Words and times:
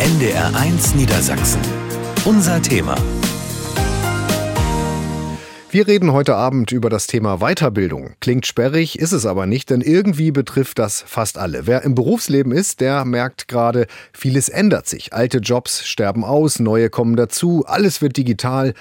NDR1 0.00 0.96
Niedersachsen. 0.96 1.60
Unser 2.24 2.60
Thema. 2.60 2.96
Wir 5.70 5.86
reden 5.86 6.12
heute 6.12 6.34
Abend 6.34 6.72
über 6.72 6.90
das 6.90 7.06
Thema 7.06 7.38
Weiterbildung. 7.38 8.14
Klingt 8.20 8.44
sperrig, 8.44 8.98
ist 8.98 9.12
es 9.12 9.24
aber 9.24 9.46
nicht, 9.46 9.70
denn 9.70 9.80
irgendwie 9.80 10.32
betrifft 10.32 10.80
das 10.80 11.04
fast 11.06 11.38
alle. 11.38 11.68
Wer 11.68 11.82
im 11.82 11.94
Berufsleben 11.94 12.50
ist, 12.50 12.80
der 12.80 13.04
merkt 13.04 13.46
gerade, 13.46 13.86
vieles 14.12 14.48
ändert 14.48 14.88
sich. 14.88 15.12
Alte 15.12 15.38
Jobs 15.38 15.86
sterben 15.86 16.24
aus, 16.24 16.58
neue 16.58 16.90
kommen 16.90 17.14
dazu, 17.14 17.64
alles 17.64 18.02
wird 18.02 18.16
digital 18.16 18.74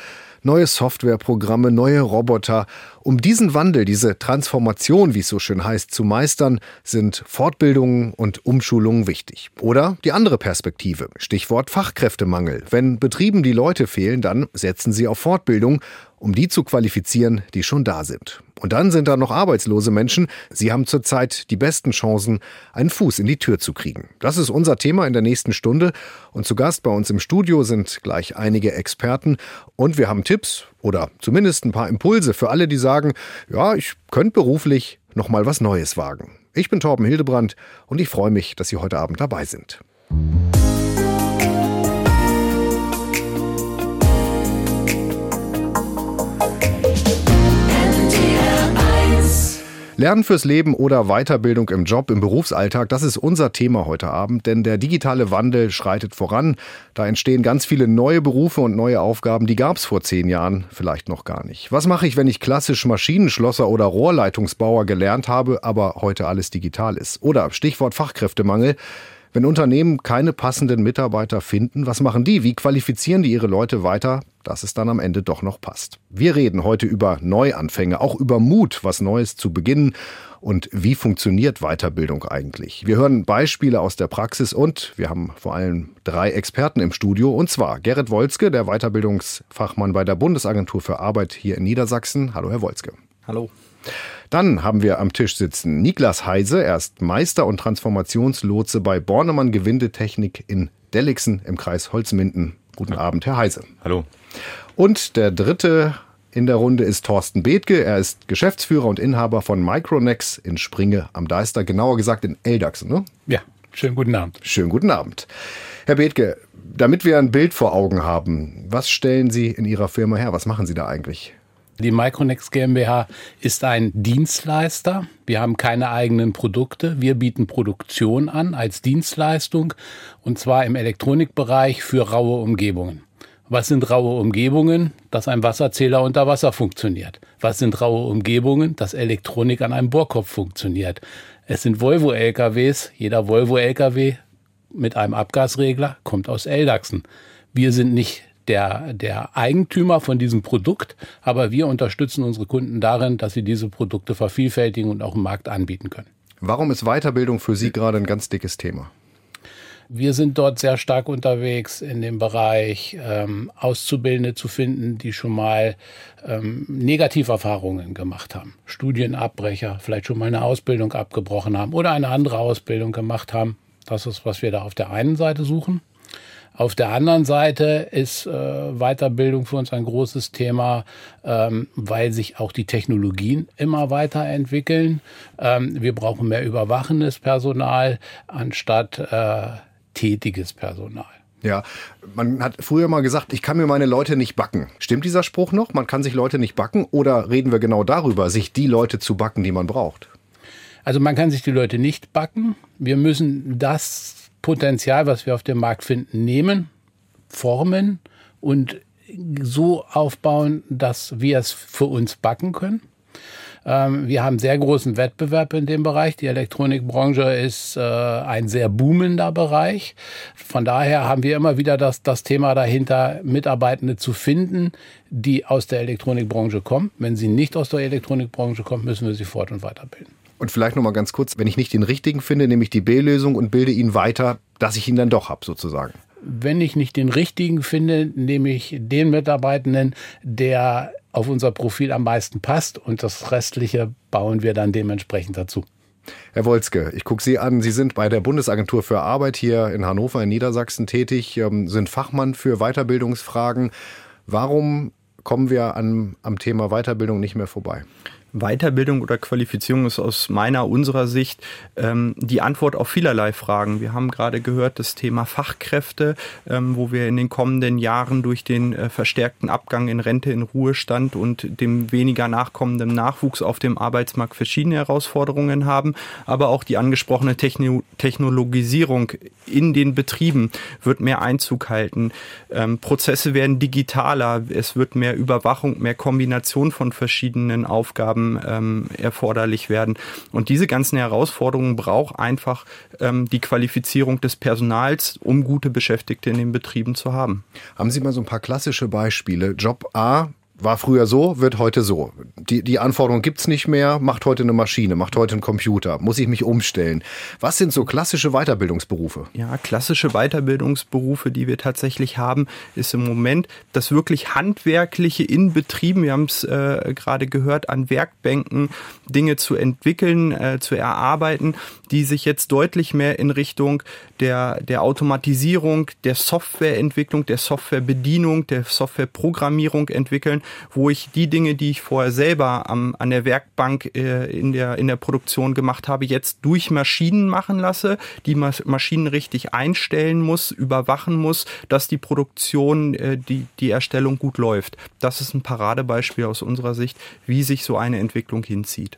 neue 0.43 0.67
Softwareprogramme, 0.67 1.71
neue 1.71 2.01
Roboter. 2.01 2.67
Um 3.01 3.19
diesen 3.19 3.53
Wandel, 3.53 3.85
diese 3.85 4.17
Transformation, 4.17 5.13
wie 5.13 5.19
es 5.19 5.27
so 5.27 5.39
schön 5.39 5.63
heißt, 5.63 5.91
zu 5.91 6.03
meistern, 6.03 6.59
sind 6.83 7.23
Fortbildungen 7.25 8.13
und 8.13 8.45
Umschulungen 8.45 9.07
wichtig. 9.07 9.49
Oder 9.59 9.97
die 10.03 10.11
andere 10.11 10.37
Perspektive, 10.37 11.09
Stichwort 11.17 11.69
Fachkräftemangel. 11.69 12.63
Wenn 12.69 12.99
Betrieben 12.99 13.43
die 13.43 13.51
Leute 13.51 13.87
fehlen, 13.87 14.21
dann 14.21 14.47
setzen 14.53 14.93
sie 14.93 15.07
auf 15.07 15.19
Fortbildung 15.19 15.81
um 16.23 16.33
die 16.33 16.47
zu 16.47 16.63
qualifizieren, 16.63 17.41
die 17.53 17.63
schon 17.63 17.83
da 17.83 18.05
sind. 18.05 18.41
Und 18.61 18.71
dann 18.71 18.91
sind 18.91 19.09
da 19.09 19.17
noch 19.17 19.29
arbeitslose 19.29 19.91
Menschen. 19.91 20.27
Sie 20.49 20.71
haben 20.71 20.85
zurzeit 20.85 21.51
die 21.51 21.57
besten 21.57 21.91
Chancen, 21.91 22.39
einen 22.71 22.89
Fuß 22.89 23.19
in 23.19 23.25
die 23.25 23.35
Tür 23.35 23.59
zu 23.59 23.73
kriegen. 23.73 24.07
Das 24.19 24.37
ist 24.37 24.49
unser 24.49 24.77
Thema 24.77 25.05
in 25.05 25.11
der 25.11 25.21
nächsten 25.21 25.51
Stunde. 25.51 25.91
Und 26.31 26.45
zu 26.45 26.55
Gast 26.55 26.81
bei 26.81 26.91
uns 26.91 27.09
im 27.09 27.19
Studio 27.19 27.63
sind 27.63 27.99
gleich 28.03 28.37
einige 28.37 28.71
Experten. 28.71 29.35
Und 29.75 29.97
wir 29.97 30.07
haben 30.07 30.23
Tipps 30.23 30.63
oder 30.81 31.11
zumindest 31.19 31.65
ein 31.65 31.73
paar 31.73 31.89
Impulse 31.89 32.33
für 32.33 32.49
alle, 32.49 32.69
die 32.69 32.77
sagen, 32.77 33.11
ja, 33.51 33.75
ich 33.75 33.95
könnte 34.09 34.31
beruflich 34.31 34.99
noch 35.15 35.27
mal 35.27 35.45
was 35.45 35.59
Neues 35.59 35.97
wagen. 35.97 36.39
Ich 36.53 36.69
bin 36.69 36.79
Torben 36.79 37.05
Hildebrand 37.05 37.57
und 37.87 37.99
ich 37.99 38.07
freue 38.07 38.31
mich, 38.31 38.55
dass 38.55 38.69
Sie 38.69 38.77
heute 38.77 38.97
Abend 38.97 39.19
dabei 39.19 39.43
sind. 39.43 39.81
Lernen 49.95 50.23
fürs 50.23 50.43
Leben 50.43 50.73
oder 50.73 51.03
Weiterbildung 51.03 51.69
im 51.69 51.83
Job, 51.83 52.09
im 52.09 52.19
Berufsalltag, 52.19 52.89
das 52.89 53.03
ist 53.03 53.15
unser 53.15 53.53
Thema 53.53 53.85
heute 53.85 54.09
Abend, 54.09 54.47
denn 54.47 54.63
der 54.63 54.79
digitale 54.79 55.29
Wandel 55.29 55.69
schreitet 55.69 56.15
voran. 56.15 56.55
Da 56.95 57.05
entstehen 57.05 57.43
ganz 57.43 57.65
viele 57.65 57.87
neue 57.87 58.19
Berufe 58.19 58.61
und 58.61 58.75
neue 58.75 59.01
Aufgaben, 59.01 59.45
die 59.45 59.55
gab 59.55 59.77
es 59.77 59.85
vor 59.85 60.01
zehn 60.01 60.27
Jahren 60.29 60.65
vielleicht 60.71 61.09
noch 61.09 61.25
gar 61.25 61.45
nicht. 61.45 61.71
Was 61.71 61.85
mache 61.85 62.07
ich, 62.07 62.17
wenn 62.17 62.25
ich 62.25 62.39
klassisch 62.39 62.85
Maschinenschlosser 62.87 63.67
oder 63.67 63.85
Rohrleitungsbauer 63.85 64.87
gelernt 64.87 65.27
habe, 65.27 65.63
aber 65.63 65.97
heute 66.01 66.25
alles 66.25 66.49
digital 66.49 66.97
ist? 66.97 67.21
Oder 67.21 67.51
Stichwort 67.51 67.93
Fachkräftemangel. 67.93 68.75
Wenn 69.35 69.45
Unternehmen 69.45 70.03
keine 70.03 70.31
passenden 70.31 70.83
Mitarbeiter 70.83 71.41
finden, 71.41 71.87
was 71.87 72.01
machen 72.01 72.23
die? 72.23 72.43
Wie 72.43 72.53
qualifizieren 72.53 73.23
die 73.23 73.31
ihre 73.31 73.47
Leute 73.47 73.81
weiter, 73.81 74.19
dass 74.43 74.61
es 74.61 74.75
dann 74.75 74.89
am 74.89 74.99
Ende 74.99 75.23
doch 75.23 75.41
noch 75.41 75.59
passt? 75.59 75.97
Wir 76.11 76.35
reden 76.35 76.63
heute 76.63 76.85
über 76.85 77.17
Neuanfänge, 77.19 77.99
auch 77.99 78.13
über 78.13 78.39
Mut, 78.39 78.81
was 78.83 79.01
Neues 79.01 79.35
zu 79.35 79.51
beginnen 79.51 79.95
und 80.39 80.69
wie 80.71 80.93
funktioniert 80.93 81.61
Weiterbildung 81.61 82.25
eigentlich. 82.25 82.85
Wir 82.85 82.97
hören 82.97 83.25
Beispiele 83.25 83.81
aus 83.81 83.95
der 83.95 84.07
Praxis 84.07 84.53
und 84.53 84.93
wir 84.97 85.09
haben 85.09 85.31
vor 85.35 85.55
allem 85.55 85.89
drei 86.03 86.29
Experten 86.29 86.79
im 86.79 86.91
Studio 86.91 87.33
und 87.33 87.49
zwar 87.49 87.79
Gerrit 87.79 88.11
Wolzke, 88.11 88.51
der 88.51 88.65
Weiterbildungsfachmann 88.65 89.93
bei 89.93 90.03
der 90.03 90.13
Bundesagentur 90.13 90.79
für 90.79 90.99
Arbeit 90.99 91.33
hier 91.33 91.57
in 91.57 91.63
Niedersachsen. 91.63 92.35
Hallo, 92.35 92.51
Herr 92.51 92.61
Wolzke. 92.61 92.93
Hallo. 93.25 93.49
Dann 94.29 94.63
haben 94.63 94.81
wir 94.81 94.99
am 94.99 95.13
Tisch 95.13 95.35
sitzen 95.35 95.81
Niklas 95.81 96.25
Heise, 96.25 96.63
er 96.63 96.77
ist 96.77 97.01
Meister 97.01 97.45
und 97.45 97.57
Transformationslotse 97.57 98.81
bei 98.81 98.99
Bornemann 98.99 99.51
Gewindetechnik 99.51 100.43
in 100.47 100.69
Delixen 100.93 101.41
im 101.45 101.57
Kreis 101.57 101.93
Holzminden. 101.93 102.55
Guten 102.75 102.93
Abend, 102.93 103.25
Herr 103.25 103.37
Heise. 103.37 103.63
Hallo. 103.83 104.05
Und 104.75 105.15
der 105.17 105.31
dritte 105.31 105.95
in 106.31 106.47
der 106.47 106.55
Runde 106.55 106.83
ist 106.83 107.05
Thorsten 107.05 107.43
Bethke. 107.43 107.83
Er 107.83 107.97
ist 107.97 108.27
Geschäftsführer 108.27 108.85
und 108.85 108.99
Inhaber 108.99 109.41
von 109.41 109.63
Micronex 109.63 110.37
in 110.39 110.57
Springe 110.57 111.09
am 111.13 111.27
Deister, 111.27 111.63
genauer 111.63 111.97
gesagt 111.97 112.25
in 112.25 112.37
Eldachsen. 112.43 112.89
Ne? 112.89 113.05
Ja, 113.27 113.41
schönen 113.71 113.95
guten 113.95 114.15
Abend. 114.15 114.39
Schönen 114.41 114.69
guten 114.69 114.89
Abend. 114.89 115.27
Herr 115.85 115.95
Bethke, 115.95 116.37
damit 116.75 117.05
wir 117.05 117.19
ein 117.19 117.31
Bild 117.31 117.53
vor 117.53 117.73
Augen 117.73 118.03
haben, 118.03 118.65
was 118.67 118.89
stellen 118.89 119.29
Sie 119.29 119.47
in 119.47 119.65
Ihrer 119.65 119.87
Firma 119.87 120.15
her? 120.15 120.33
Was 120.33 120.45
machen 120.45 120.65
Sie 120.65 120.73
da 120.73 120.87
eigentlich? 120.87 121.35
Die 121.83 121.91
Micronex 121.91 122.49
GmbH 122.49 123.07
ist 123.41 123.65
ein 123.65 123.91
Dienstleister. 123.93 125.05
Wir 125.25 125.41
haben 125.41 125.57
keine 125.57 125.91
eigenen 125.91 126.31
Produkte. 126.31 127.01
Wir 127.01 127.13
bieten 127.13 127.45
Produktion 127.45 128.29
an 128.29 128.53
als 128.53 128.81
Dienstleistung 128.81 129.73
und 130.21 130.39
zwar 130.39 130.65
im 130.65 130.77
Elektronikbereich 130.77 131.83
für 131.83 132.09
raue 132.09 132.41
Umgebungen. 132.41 133.03
Was 133.49 133.67
sind 133.67 133.89
raue 133.89 134.17
Umgebungen? 134.21 134.93
Dass 135.11 135.27
ein 135.27 135.43
Wasserzähler 135.43 136.01
unter 136.03 136.25
Wasser 136.25 136.53
funktioniert. 136.53 137.19
Was 137.41 137.59
sind 137.59 137.81
raue 137.81 138.07
Umgebungen? 138.07 138.77
Dass 138.77 138.93
Elektronik 138.93 139.61
an 139.61 139.73
einem 139.73 139.89
Bohrkopf 139.89 140.29
funktioniert. 140.29 141.01
Es 141.47 141.63
sind 141.63 141.81
Volvo-LKWs. 141.81 142.93
Jeder 142.97 143.27
Volvo-LKW 143.27 144.15
mit 144.73 144.95
einem 144.95 145.13
Abgasregler 145.13 145.97
kommt 146.03 146.29
aus 146.29 146.45
Eldachsen. 146.45 147.03
Wir 147.51 147.73
sind 147.73 147.93
nicht 147.93 148.23
der, 148.47 148.93
der 148.93 149.35
Eigentümer 149.35 149.99
von 150.01 150.19
diesem 150.19 150.41
Produkt, 150.41 150.95
aber 151.21 151.51
wir 151.51 151.67
unterstützen 151.67 152.23
unsere 152.23 152.45
Kunden 152.45 152.81
darin, 152.81 153.17
dass 153.17 153.33
sie 153.33 153.43
diese 153.43 153.69
Produkte 153.69 154.15
vervielfältigen 154.15 154.89
und 154.91 155.01
auch 155.01 155.15
im 155.15 155.21
Markt 155.21 155.49
anbieten 155.49 155.89
können. 155.89 156.07
Warum 156.39 156.71
ist 156.71 156.83
Weiterbildung 156.83 157.39
für 157.39 157.55
Sie 157.55 157.71
gerade 157.71 157.97
ein 157.97 158.05
ganz 158.05 158.27
dickes 158.27 158.57
Thema? 158.57 158.91
Wir 159.89 160.13
sind 160.13 160.37
dort 160.37 160.59
sehr 160.59 160.77
stark 160.77 161.07
unterwegs 161.07 161.81
in 161.81 162.01
dem 162.01 162.17
Bereich, 162.17 162.97
ähm, 162.99 163.51
Auszubildende 163.55 164.33
zu 164.33 164.47
finden, 164.47 164.97
die 164.97 165.13
schon 165.13 165.31
mal 165.31 165.75
ähm, 166.25 166.65
Negativerfahrungen 166.67 167.93
gemacht 167.93 168.33
haben. 168.33 168.55
Studienabbrecher, 168.65 169.79
vielleicht 169.79 170.07
schon 170.07 170.17
mal 170.17 170.25
eine 170.25 170.41
Ausbildung 170.41 170.93
abgebrochen 170.93 171.57
haben 171.57 171.73
oder 171.73 171.91
eine 171.91 172.07
andere 172.07 172.39
Ausbildung 172.39 172.91
gemacht 172.91 173.33
haben. 173.33 173.57
Das 173.85 174.05
ist, 174.05 174.25
was 174.25 174.41
wir 174.41 174.51
da 174.51 174.63
auf 174.63 174.75
der 174.75 174.91
einen 174.91 175.15
Seite 175.15 175.43
suchen. 175.43 175.81
Auf 176.55 176.75
der 176.75 176.89
anderen 176.89 177.25
Seite 177.25 177.87
ist 177.91 178.27
äh, 178.27 178.29
Weiterbildung 178.73 179.45
für 179.45 179.57
uns 179.57 179.73
ein 179.73 179.85
großes 179.85 180.31
Thema, 180.31 180.85
ähm, 181.23 181.67
weil 181.75 182.13
sich 182.13 182.39
auch 182.39 182.51
die 182.51 182.65
Technologien 182.65 183.47
immer 183.57 183.89
weiterentwickeln. 183.89 185.01
Ähm, 185.39 185.81
wir 185.81 185.95
brauchen 185.95 186.27
mehr 186.27 186.45
überwachendes 186.45 187.17
Personal 187.17 187.99
anstatt 188.27 188.99
äh, 188.99 189.47
tätiges 189.95 190.53
Personal. 190.53 191.05
Ja, 191.41 191.63
man 192.15 192.41
hat 192.41 192.55
früher 192.59 192.87
mal 192.87 193.01
gesagt, 193.01 193.33
ich 193.33 193.41
kann 193.41 193.57
mir 193.57 193.67
meine 193.67 193.85
Leute 193.85 194.15
nicht 194.15 194.35
backen. 194.35 194.69
Stimmt 194.79 195.03
dieser 195.03 195.23
Spruch 195.23 195.51
noch? 195.51 195.73
Man 195.73 195.87
kann 195.87 196.01
sich 196.01 196.13
Leute 196.13 196.39
nicht 196.39 196.55
backen? 196.55 196.87
Oder 196.91 197.29
reden 197.29 197.51
wir 197.51 197.59
genau 197.59 197.83
darüber, 197.83 198.29
sich 198.29 198.53
die 198.53 198.67
Leute 198.67 198.99
zu 198.99 199.15
backen, 199.15 199.43
die 199.43 199.51
man 199.51 199.67
braucht? 199.67 200.07
Also 200.85 200.99
man 200.99 201.15
kann 201.15 201.31
sich 201.31 201.41
die 201.41 201.51
Leute 201.51 201.79
nicht 201.79 202.13
backen. 202.13 202.55
Wir 202.77 202.95
müssen 202.95 203.59
das 203.59 204.22
Potenzial, 204.43 205.07
was 205.07 205.25
wir 205.25 205.33
auf 205.33 205.41
dem 205.41 205.57
Markt 205.57 205.83
finden, 205.83 206.23
nehmen, 206.23 206.69
formen 207.29 207.99
und 208.41 208.79
so 209.41 209.85
aufbauen, 209.85 210.63
dass 210.69 211.19
wir 211.19 211.39
es 211.39 211.51
für 211.51 211.85
uns 211.85 212.17
backen 212.17 212.51
können. 212.51 212.81
Ähm, 213.65 214.07
wir 214.07 214.23
haben 214.23 214.39
sehr 214.39 214.57
großen 214.57 214.97
Wettbewerb 214.97 215.53
in 215.53 215.65
dem 215.65 215.83
Bereich. 215.83 216.17
Die 216.17 216.27
Elektronikbranche 216.27 217.21
ist 217.21 217.77
äh, 217.77 217.79
ein 217.79 218.49
sehr 218.49 218.67
boomender 218.67 219.31
Bereich. 219.31 219.95
Von 220.35 220.65
daher 220.65 221.05
haben 221.07 221.23
wir 221.23 221.37
immer 221.37 221.57
wieder 221.57 221.77
das, 221.77 222.01
das 222.01 222.23
Thema 222.23 222.53
dahinter, 222.53 223.21
Mitarbeitende 223.23 223.95
zu 223.95 224.11
finden, 224.11 224.73
die 225.09 225.45
aus 225.45 225.67
der 225.67 225.79
Elektronikbranche 225.79 226.61
kommen. 226.61 226.91
Wenn 226.97 227.15
sie 227.15 227.29
nicht 227.29 227.55
aus 227.55 227.69
der 227.69 227.79
Elektronikbranche 227.79 228.63
kommen, 228.63 228.83
müssen 228.83 229.07
wir 229.07 229.15
sie 229.15 229.25
fort- 229.25 229.51
und 229.51 229.63
weiterbilden. 229.63 230.22
Und 230.43 230.51
vielleicht 230.51 230.75
noch 230.75 230.83
mal 230.83 230.91
ganz 230.91 231.13
kurz, 231.13 231.37
wenn 231.37 231.47
ich 231.47 231.55
nicht 231.55 231.71
den 231.71 231.83
richtigen 231.83 232.19
finde, 232.19 232.49
nehme 232.49 232.63
ich 232.63 232.69
die 232.69 232.81
B-Lösung 232.81 233.35
und 233.35 233.49
bilde 233.49 233.71
ihn 233.71 233.93
weiter, 233.93 234.39
dass 234.59 234.75
ich 234.75 234.89
ihn 234.89 234.97
dann 234.97 235.09
doch 235.09 235.29
habe, 235.29 235.45
sozusagen. 235.45 235.93
Wenn 236.21 236.59
ich 236.59 236.75
nicht 236.75 236.97
den 236.97 237.07
richtigen 237.07 237.63
finde, 237.63 238.11
nehme 238.13 238.49
ich 238.49 238.75
den 238.77 239.09
Mitarbeitenden, 239.09 239.95
der 240.21 240.91
auf 241.13 241.29
unser 241.29 241.53
Profil 241.53 241.93
am 241.93 242.03
meisten 242.03 242.41
passt 242.41 242.77
und 242.77 243.03
das 243.03 243.31
Restliche 243.31 243.93
bauen 244.11 244.43
wir 244.43 244.53
dann 244.53 244.73
dementsprechend 244.73 245.37
dazu. 245.37 245.63
Herr 246.33 246.43
Wolzke, 246.43 246.91
ich 246.93 247.05
gucke 247.05 247.23
Sie 247.23 247.39
an. 247.39 247.61
Sie 247.61 247.71
sind 247.71 247.95
bei 247.95 248.09
der 248.09 248.19
Bundesagentur 248.19 248.83
für 248.83 248.99
Arbeit 248.99 249.37
hier 249.37 249.69
in 249.69 249.85
Hannover 249.85 250.23
in 250.23 250.27
Niedersachsen 250.27 250.87
tätig, 250.87 251.37
ähm, 251.37 251.69
sind 251.69 251.87
Fachmann 251.87 252.33
für 252.33 252.57
Weiterbildungsfragen. 252.57 253.71
Warum 254.27 254.91
kommen 255.23 255.49
wir 255.49 255.77
an, 255.77 256.17
am 256.21 256.37
Thema 256.37 256.67
Weiterbildung 256.67 257.21
nicht 257.21 257.35
mehr 257.35 257.47
vorbei? 257.47 257.85
Weiterbildung 258.33 259.01
oder 259.01 259.19
Qualifizierung 259.19 259.85
ist 259.85 259.99
aus 259.99 260.27
meiner, 260.27 260.67
unserer 260.67 261.05
Sicht 261.05 261.41
ähm, 261.77 262.15
die 262.17 262.41
Antwort 262.41 262.75
auf 262.75 262.89
vielerlei 262.89 263.31
Fragen. 263.31 263.79
Wir 263.79 263.93
haben 263.93 264.09
gerade 264.09 264.41
gehört, 264.41 264.79
das 264.79 264.95
Thema 264.95 265.25
Fachkräfte, 265.25 266.15
ähm, 266.47 266.75
wo 266.75 266.91
wir 266.91 267.07
in 267.07 267.17
den 267.17 267.29
kommenden 267.29 267.77
Jahren 267.77 268.23
durch 268.23 268.43
den 268.43 268.73
äh, 268.73 268.89
verstärkten 268.89 269.49
Abgang 269.49 269.87
in 269.87 269.99
Rente, 269.99 270.31
in 270.31 270.41
Ruhestand 270.41 271.15
und 271.15 271.61
dem 271.61 271.91
weniger 271.91 272.27
nachkommenden 272.27 272.89
Nachwuchs 272.89 273.43
auf 273.43 273.59
dem 273.59 273.77
Arbeitsmarkt 273.77 274.35
verschiedene 274.35 274.75
Herausforderungen 274.75 275.65
haben. 275.65 275.93
Aber 276.25 276.47
auch 276.49 276.63
die 276.63 276.77
angesprochene 276.77 277.37
Techno 277.37 277.83
Technologisierung 277.99 279.11
in 279.45 279.73
den 279.73 279.93
Betrieben 279.93 280.51
wird 280.81 280.99
mehr 280.99 281.21
Einzug 281.21 281.69
halten. 281.69 282.11
Ähm, 282.49 282.79
Prozesse 282.79 283.33
werden 283.33 283.59
digitaler. 283.59 284.43
Es 284.49 284.75
wird 284.75 284.95
mehr 284.95 285.15
Überwachung, 285.15 285.79
mehr 285.79 285.95
Kombination 285.95 286.71
von 286.71 286.91
verschiedenen 286.91 287.65
Aufgaben 287.65 288.22
Aufgaben 288.23 288.39
ähm, 288.45 288.85
erforderlich 288.97 289.69
werden. 289.69 289.95
Und 290.31 290.49
diese 290.49 290.67
ganzen 290.67 290.97
Herausforderungen 290.97 291.75
braucht 291.75 292.19
einfach 292.19 292.65
ähm, 292.99 293.27
die 293.29 293.39
Qualifizierung 293.39 294.21
des 294.21 294.35
Personals, 294.35 295.17
um 295.21 295.43
gute 295.43 295.69
Beschäftigte 295.69 296.29
in 296.29 296.37
den 296.37 296.51
Betrieben 296.51 296.95
zu 296.95 297.13
haben. 297.13 297.43
Haben 297.75 297.91
Sie 297.91 298.01
mal 298.01 298.13
so 298.13 298.21
ein 298.21 298.25
paar 298.25 298.39
klassische 298.39 298.87
Beispiele? 298.87 299.51
Job 299.51 299.89
A 299.93 300.29
war 300.63 300.77
früher 300.77 301.05
so, 301.05 301.39
wird 301.39 301.57
heute 301.57 301.81
so. 301.81 302.11
Die, 302.37 302.63
die 302.63 302.79
Anforderung 302.79 303.21
gibt's 303.21 303.47
nicht 303.47 303.67
mehr, 303.67 303.99
macht 303.99 304.25
heute 304.25 304.43
eine 304.43 304.53
Maschine, 304.53 304.95
macht 304.95 305.15
heute 305.15 305.35
ein 305.35 305.41
Computer, 305.41 305.99
muss 305.99 306.19
ich 306.19 306.27
mich 306.27 306.43
umstellen. 306.43 307.03
Was 307.39 307.57
sind 307.57 307.73
so 307.73 307.85
klassische 307.85 308.31
Weiterbildungsberufe? 308.31 309.27
Ja, 309.33 309.57
klassische 309.57 310.09
Weiterbildungsberufe, 310.09 311.31
die 311.31 311.47
wir 311.47 311.57
tatsächlich 311.57 312.17
haben, 312.17 312.47
ist 312.75 312.93
im 312.93 313.03
Moment 313.03 313.47
das 313.71 313.91
wirklich 313.91 314.35
handwerkliche 314.35 315.23
in 315.23 315.53
Betrieben, 315.53 316.03
wir 316.03 316.11
haben 316.11 316.25
es 316.25 316.43
äh, 316.43 316.93
gerade 316.95 317.27
gehört, 317.27 317.69
an 317.69 317.89
Werkbänken 317.89 318.69
Dinge 319.07 319.35
zu 319.35 319.55
entwickeln, 319.55 320.31
äh, 320.31 320.59
zu 320.59 320.75
erarbeiten, 320.75 321.55
die 321.91 322.03
sich 322.03 322.25
jetzt 322.25 322.51
deutlich 322.51 322.93
mehr 322.93 323.19
in 323.19 323.29
Richtung 323.29 323.83
der, 324.19 324.61
der 324.61 324.81
Automatisierung, 324.81 325.91
der 326.03 326.15
Softwareentwicklung, 326.15 327.25
der 327.25 327.37
Softwarebedienung, 327.37 328.47
der 328.47 328.63
Softwareprogrammierung 328.63 329.89
entwickeln 329.89 330.41
wo 330.71 330.89
ich 330.89 331.09
die 331.13 331.27
Dinge, 331.27 331.55
die 331.55 331.69
ich 331.69 331.81
vorher 331.81 332.11
selber 332.11 332.69
am, 332.69 332.95
an 332.99 333.09
der 333.09 333.25
Werkbank 333.25 333.91
äh, 333.95 334.25
in, 334.25 334.51
der, 334.51 334.77
in 334.77 334.87
der 334.87 334.95
Produktion 334.95 335.53
gemacht 335.53 335.87
habe, 335.87 336.05
jetzt 336.05 336.39
durch 336.41 336.71
Maschinen 336.71 337.27
machen 337.27 337.59
lasse, 337.59 337.97
die 338.25 338.35
Maschinen 338.35 339.07
richtig 339.07 339.53
einstellen 339.53 340.21
muss, 340.21 340.51
überwachen 340.51 341.15
muss, 341.15 341.45
dass 341.69 341.87
die 341.87 341.97
Produktion, 341.97 342.93
äh, 342.93 343.17
die, 343.17 343.47
die 343.59 343.71
Erstellung 343.71 344.17
gut 344.17 344.37
läuft. 344.37 344.77
Das 344.99 345.21
ist 345.21 345.33
ein 345.33 345.41
Paradebeispiel 345.41 346.25
aus 346.25 346.41
unserer 346.41 346.75
Sicht, 346.75 346.97
wie 347.25 347.43
sich 347.43 347.63
so 347.63 347.77
eine 347.77 347.99
Entwicklung 347.99 348.43
hinzieht. 348.43 348.97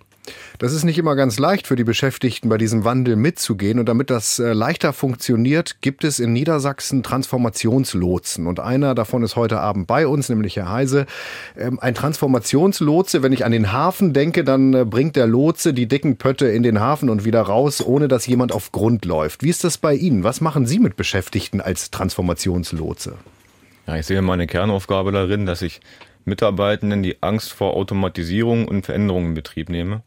Das 0.60 0.74
ist 0.74 0.83
nicht 0.83 0.98
immer 0.98 1.16
ganz 1.16 1.39
leicht 1.39 1.68
für 1.68 1.75
die 1.75 1.83
Beschäftigten, 1.83 2.50
bei 2.50 2.57
diesem 2.57 2.83
Wandel 2.83 3.16
mitzugehen. 3.16 3.80
Und 3.80 3.89
damit 3.89 4.10
das 4.10 4.39
äh, 4.39 4.54
leichter 4.54 4.94
funktioniert, 4.94 5.81
gibt 5.81 6.04
es 6.04 6.19
in 6.19 6.33
Niedersachsen 6.33 7.04
Transformationslotsen. 7.04 8.48
Und 8.48 8.60
einer 8.60 8.95
davon 8.95 9.24
ist 9.24 9.36
heute 9.36 9.60
Abend 9.60 9.88
bei 9.88 10.07
uns, 10.07 10.30
nämlich 10.30 10.56
Herr 10.56 10.72
Heise. 10.72 11.06
Ähm, 11.57 11.80
ein 11.80 11.95
Transformationslotse, 11.95 13.24
wenn 13.24 13.33
ich 13.33 13.45
an 13.45 13.51
den 13.51 13.72
Hafen 13.72 14.13
denke, 14.13 14.44
dann 14.44 14.74
äh, 14.74 14.86
bringt 14.86 15.16
der 15.16 15.27
Lotse 15.27 15.74
die 15.74 15.88
dicken 15.88 16.18
Pötte 16.18 16.48
in 16.48 16.63
den 16.63 16.80
Hafen 16.80 17.10
und 17.10 17.25
wieder 17.25 17.42
raus, 17.42 17.86
ohne 17.86 18.07
dass 18.07 18.27
jemand 18.27 18.51
auf 18.51 18.72
Grund 18.72 19.06
läuft. 19.06 19.44
Wie 19.44 19.50
ist 19.50 19.63
das 19.63 19.77
bei 19.77 19.94
Ihnen? 19.94 20.24
Was 20.24 20.42
machen 20.42 20.66
Sie 20.66 20.80
mit 20.80 20.95
Beschäftigten 20.95 21.62
als 21.62 21.92
Transformationslotse? 21.92 23.16
Ja, 23.88 23.98
ich 23.98 24.06
sehe 24.06 24.22
meine 24.22 24.48
Kernaufgabe 24.48 25.12
darin, 25.12 25.45
dass 25.45 25.62
ich 25.62 25.80
Mitarbeitenden 26.25 27.04
die 27.04 27.22
Angst 27.22 27.54
vor 27.54 27.75
Automatisierung 27.75 28.68
und 28.68 28.86
Veränderungen 28.86 29.27
in 29.27 29.33
Betrieb 29.36 29.69
nehme. 29.69 30.01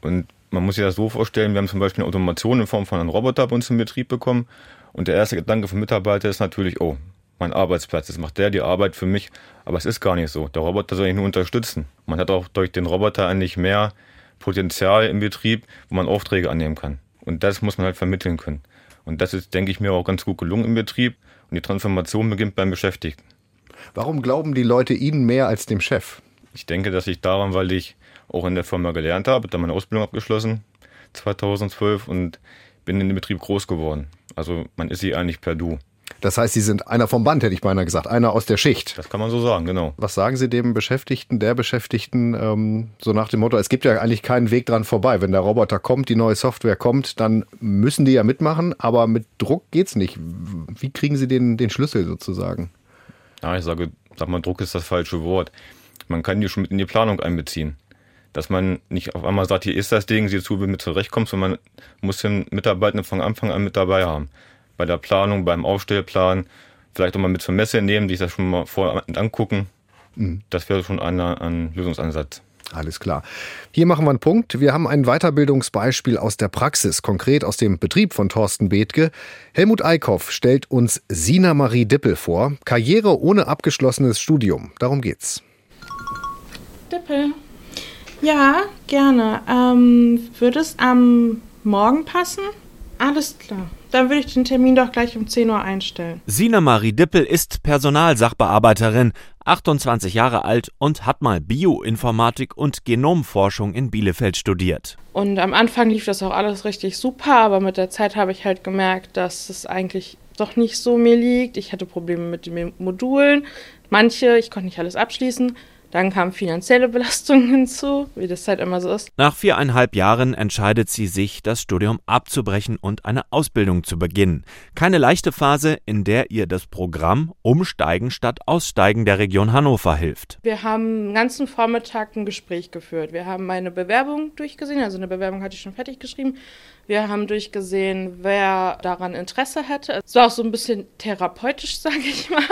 Und 0.00 0.26
man 0.50 0.64
muss 0.64 0.76
sich 0.76 0.84
das 0.84 0.96
so 0.96 1.08
vorstellen, 1.08 1.52
wir 1.52 1.58
haben 1.58 1.68
zum 1.68 1.80
Beispiel 1.80 2.02
eine 2.02 2.08
Automation 2.08 2.60
in 2.60 2.66
Form 2.66 2.86
von 2.86 3.00
einem 3.00 3.08
Roboter 3.08 3.46
bei 3.46 3.54
uns 3.54 3.70
im 3.70 3.78
Betrieb 3.78 4.08
bekommen. 4.08 4.46
Und 4.92 5.08
der 5.08 5.14
erste 5.14 5.36
Gedanke 5.36 5.68
vom 5.68 5.80
Mitarbeiter 5.80 6.28
ist 6.28 6.40
natürlich, 6.40 6.80
oh, 6.80 6.96
mein 7.38 7.52
Arbeitsplatz, 7.52 8.08
jetzt 8.08 8.18
macht 8.18 8.38
der 8.38 8.50
die 8.50 8.60
Arbeit 8.60 8.94
für 8.94 9.06
mich. 9.06 9.30
Aber 9.64 9.78
es 9.78 9.86
ist 9.86 10.00
gar 10.00 10.14
nicht 10.14 10.30
so. 10.30 10.48
Der 10.48 10.62
Roboter 10.62 10.94
soll 10.94 11.06
ich 11.08 11.14
nur 11.14 11.24
unterstützen. 11.24 11.86
Man 12.06 12.20
hat 12.20 12.30
auch 12.30 12.48
durch 12.48 12.70
den 12.70 12.86
Roboter 12.86 13.26
eigentlich 13.26 13.56
mehr 13.56 13.92
Potenzial 14.38 15.06
im 15.06 15.20
Betrieb, 15.20 15.66
wo 15.88 15.96
man 15.96 16.06
Aufträge 16.06 16.50
annehmen 16.50 16.74
kann. 16.74 16.98
Und 17.20 17.42
das 17.42 17.62
muss 17.62 17.78
man 17.78 17.86
halt 17.86 17.96
vermitteln 17.96 18.36
können. 18.36 18.62
Und 19.04 19.20
das 19.20 19.34
ist, 19.34 19.54
denke 19.54 19.70
ich 19.70 19.80
mir, 19.80 19.92
auch 19.92 20.04
ganz 20.04 20.24
gut 20.24 20.38
gelungen 20.38 20.64
im 20.64 20.74
Betrieb. 20.74 21.16
Und 21.50 21.54
die 21.54 21.62
Transformation 21.62 22.30
beginnt 22.30 22.54
beim 22.54 22.70
Beschäftigten. 22.70 23.24
Warum 23.94 24.22
glauben 24.22 24.54
die 24.54 24.62
Leute 24.62 24.94
Ihnen 24.94 25.24
mehr 25.24 25.46
als 25.46 25.66
dem 25.66 25.80
Chef? 25.80 26.22
Ich 26.54 26.66
denke, 26.66 26.90
dass 26.90 27.06
ich 27.06 27.20
daran, 27.20 27.54
weil 27.54 27.72
ich 27.72 27.96
auch 28.28 28.44
in 28.46 28.54
der 28.54 28.64
Firma 28.64 28.92
gelernt 28.92 29.28
habe, 29.28 29.48
da 29.48 29.58
meine 29.58 29.72
Ausbildung 29.72 30.04
abgeschlossen 30.04 30.64
2012 31.12 32.08
und 32.08 32.40
bin 32.84 33.00
in 33.00 33.08
dem 33.08 33.14
Betrieb 33.14 33.38
groß 33.38 33.66
geworden. 33.66 34.06
Also 34.34 34.64
man 34.76 34.88
ist 34.88 35.00
sie 35.00 35.14
eigentlich 35.14 35.40
per 35.40 35.54
Du. 35.54 35.78
Das 36.20 36.38
heißt, 36.38 36.54
Sie 36.54 36.60
sind 36.60 36.86
einer 36.86 37.08
vom 37.08 37.24
Band, 37.24 37.42
hätte 37.42 37.54
ich 37.54 37.62
beinahe 37.62 37.84
gesagt, 37.84 38.06
einer 38.06 38.32
aus 38.32 38.46
der 38.46 38.56
Schicht. 38.56 38.96
Das 38.98 39.08
kann 39.08 39.18
man 39.18 39.30
so 39.30 39.40
sagen, 39.40 39.64
genau. 39.64 39.94
Was 39.96 40.14
sagen 40.14 40.36
Sie 40.36 40.48
dem 40.48 40.74
Beschäftigten, 40.74 41.38
der 41.38 41.54
Beschäftigten, 41.54 42.34
ähm, 42.34 42.88
so 43.00 43.12
nach 43.12 43.28
dem 43.28 43.40
Motto, 43.40 43.56
es 43.56 43.68
gibt 43.68 43.84
ja 43.84 43.98
eigentlich 43.98 44.22
keinen 44.22 44.50
Weg 44.50 44.66
dran 44.66 44.84
vorbei. 44.84 45.20
Wenn 45.20 45.32
der 45.32 45.40
Roboter 45.40 45.78
kommt, 45.78 46.08
die 46.08 46.16
neue 46.16 46.36
Software 46.36 46.76
kommt, 46.76 47.18
dann 47.18 47.44
müssen 47.60 48.04
die 48.04 48.12
ja 48.12 48.24
mitmachen, 48.24 48.78
aber 48.78 49.06
mit 49.06 49.26
Druck 49.38 49.64
geht's 49.70 49.96
nicht. 49.96 50.18
Wie 50.20 50.90
kriegen 50.90 51.16
Sie 51.16 51.26
den, 51.26 51.56
den 51.56 51.70
Schlüssel 51.70 52.04
sozusagen? 52.04 52.70
Ja, 53.42 53.56
ich 53.56 53.64
sage, 53.64 53.90
sag 54.16 54.28
mal, 54.28 54.40
Druck 54.40 54.60
ist 54.60 54.74
das 54.74 54.84
falsche 54.84 55.22
Wort. 55.22 55.52
Man 56.08 56.22
kann 56.22 56.40
die 56.40 56.48
schon 56.48 56.62
mit 56.62 56.70
in 56.70 56.78
die 56.78 56.84
Planung 56.84 57.20
einbeziehen. 57.20 57.76
Dass 58.32 58.48
man 58.48 58.80
nicht 58.88 59.14
auf 59.14 59.24
einmal 59.24 59.46
sagt, 59.46 59.64
hier 59.64 59.74
ist 59.74 59.92
das 59.92 60.06
Ding, 60.06 60.28
sieh 60.28 60.40
zu, 60.40 60.58
wie 60.58 60.64
du 60.64 60.70
mit 60.70 60.80
zurechtkommst, 60.80 61.30
sondern 61.30 61.52
man 61.52 61.58
muss 62.00 62.22
den 62.22 62.46
Mitarbeitenden 62.50 63.04
von 63.04 63.20
Anfang 63.20 63.50
an 63.50 63.62
mit 63.62 63.76
dabei 63.76 64.06
haben. 64.06 64.30
Bei 64.76 64.86
der 64.86 64.96
Planung, 64.96 65.44
beim 65.44 65.66
Aufstellplan, 65.66 66.46
vielleicht 66.94 67.16
auch 67.16 67.20
mal 67.20 67.28
mit 67.28 67.42
zur 67.42 67.54
Messe 67.54 67.82
nehmen, 67.82 68.08
sich 68.08 68.18
das 68.18 68.32
schon 68.32 68.48
mal 68.48 68.66
vorher 68.66 69.04
angucken. 69.16 69.66
Mhm. 70.14 70.42
Das 70.50 70.68
wäre 70.68 70.82
schon 70.82 70.98
ein, 70.98 71.20
ein 71.20 71.74
Lösungsansatz. 71.74 72.42
Alles 72.72 73.00
klar. 73.00 73.22
Hier 73.70 73.86
machen 73.86 74.04
wir 74.04 74.10
einen 74.10 74.18
Punkt. 74.18 74.60
Wir 74.60 74.72
haben 74.72 74.86
ein 74.86 75.04
Weiterbildungsbeispiel 75.04 76.16
aus 76.16 76.36
der 76.36 76.48
Praxis, 76.48 77.02
konkret 77.02 77.44
aus 77.44 77.56
dem 77.56 77.78
Betrieb 77.78 78.14
von 78.14 78.28
Thorsten 78.28 78.68
Bethke. 78.68 79.10
Helmut 79.52 79.84
Eickhoff 79.84 80.30
stellt 80.30 80.70
uns 80.70 81.02
Sina 81.08 81.54
Marie 81.54 81.84
Dippel 81.84 82.16
vor. 82.16 82.54
Karriere 82.64 83.20
ohne 83.20 83.46
abgeschlossenes 83.46 84.20
Studium. 84.20 84.72
Darum 84.78 85.00
geht's. 85.00 85.42
Dippel. 86.90 87.32
Ja, 88.20 88.62
gerne. 88.86 89.40
Ähm, 89.48 90.30
würde 90.38 90.60
es 90.60 90.78
am 90.78 91.42
Morgen 91.64 92.04
passen? 92.04 92.44
Alles 92.98 93.36
klar. 93.38 93.68
Dann 93.92 94.08
würde 94.08 94.20
ich 94.20 94.32
den 94.32 94.44
Termin 94.44 94.74
doch 94.74 94.90
gleich 94.90 95.18
um 95.18 95.26
10 95.28 95.50
Uhr 95.50 95.60
einstellen. 95.60 96.22
Sina 96.26 96.62
Marie 96.62 96.94
Dippel 96.94 97.24
ist 97.24 97.62
Personalsachbearbeiterin, 97.62 99.12
28 99.44 100.14
Jahre 100.14 100.46
alt 100.46 100.72
und 100.78 101.04
hat 101.04 101.20
mal 101.20 101.42
Bioinformatik 101.42 102.56
und 102.56 102.86
Genomforschung 102.86 103.74
in 103.74 103.90
Bielefeld 103.90 104.38
studiert. 104.38 104.96
Und 105.12 105.38
am 105.38 105.52
Anfang 105.52 105.90
lief 105.90 106.06
das 106.06 106.22
auch 106.22 106.30
alles 106.30 106.64
richtig 106.64 106.96
super, 106.96 107.36
aber 107.36 107.60
mit 107.60 107.76
der 107.76 107.90
Zeit 107.90 108.16
habe 108.16 108.32
ich 108.32 108.46
halt 108.46 108.64
gemerkt, 108.64 109.18
dass 109.18 109.50
es 109.50 109.66
eigentlich 109.66 110.16
doch 110.38 110.56
nicht 110.56 110.78
so 110.78 110.96
mir 110.96 111.16
liegt. 111.16 111.58
Ich 111.58 111.72
hatte 111.72 111.84
Probleme 111.84 112.24
mit 112.24 112.46
den 112.46 112.72
Modulen. 112.78 113.44
Manche, 113.90 114.38
ich 114.38 114.50
konnte 114.50 114.66
nicht 114.66 114.78
alles 114.78 114.96
abschließen. 114.96 115.54
Dann 115.92 116.10
kamen 116.10 116.32
finanzielle 116.32 116.88
Belastungen 116.88 117.48
hinzu, 117.50 118.08
wie 118.14 118.26
das 118.26 118.48
halt 118.48 118.60
immer 118.60 118.80
so 118.80 118.92
ist. 118.92 119.10
Nach 119.18 119.36
viereinhalb 119.36 119.94
Jahren 119.94 120.34
entscheidet 120.34 120.88
sie 120.88 121.06
sich, 121.06 121.42
das 121.42 121.60
Studium 121.60 122.00
abzubrechen 122.06 122.78
und 122.80 123.04
eine 123.04 123.22
Ausbildung 123.30 123.84
zu 123.84 123.98
beginnen. 123.98 124.44
Keine 124.74 124.96
leichte 124.96 125.32
Phase, 125.32 125.78
in 125.84 126.02
der 126.02 126.30
ihr 126.30 126.46
das 126.46 126.66
Programm 126.66 127.34
Umsteigen 127.42 128.10
statt 128.10 128.40
Aussteigen 128.46 129.04
der 129.04 129.18
Region 129.18 129.52
Hannover 129.52 129.94
hilft. 129.94 130.38
Wir 130.42 130.62
haben 130.62 131.08
den 131.08 131.14
ganzen 131.14 131.46
Vormittag 131.46 132.16
ein 132.16 132.24
Gespräch 132.24 132.70
geführt. 132.70 133.12
Wir 133.12 133.26
haben 133.26 133.44
meine 133.44 133.70
Bewerbung 133.70 134.34
durchgesehen, 134.36 134.82
also 134.82 134.96
eine 134.96 135.08
Bewerbung 135.08 135.42
hatte 135.42 135.54
ich 135.54 135.60
schon 135.60 135.74
fertig 135.74 136.00
geschrieben. 136.00 136.38
Wir 136.86 137.08
haben 137.08 137.28
durchgesehen, 137.28 138.18
wer 138.22 138.76
daran 138.82 139.14
Interesse 139.14 139.62
hätte. 139.62 140.00
Es 140.04 140.14
war 140.16 140.26
auch 140.26 140.30
so 140.30 140.42
ein 140.42 140.50
bisschen 140.50 140.86
therapeutisch, 140.98 141.78
sage 141.80 141.98
ich 141.98 142.28
mal. 142.28 142.42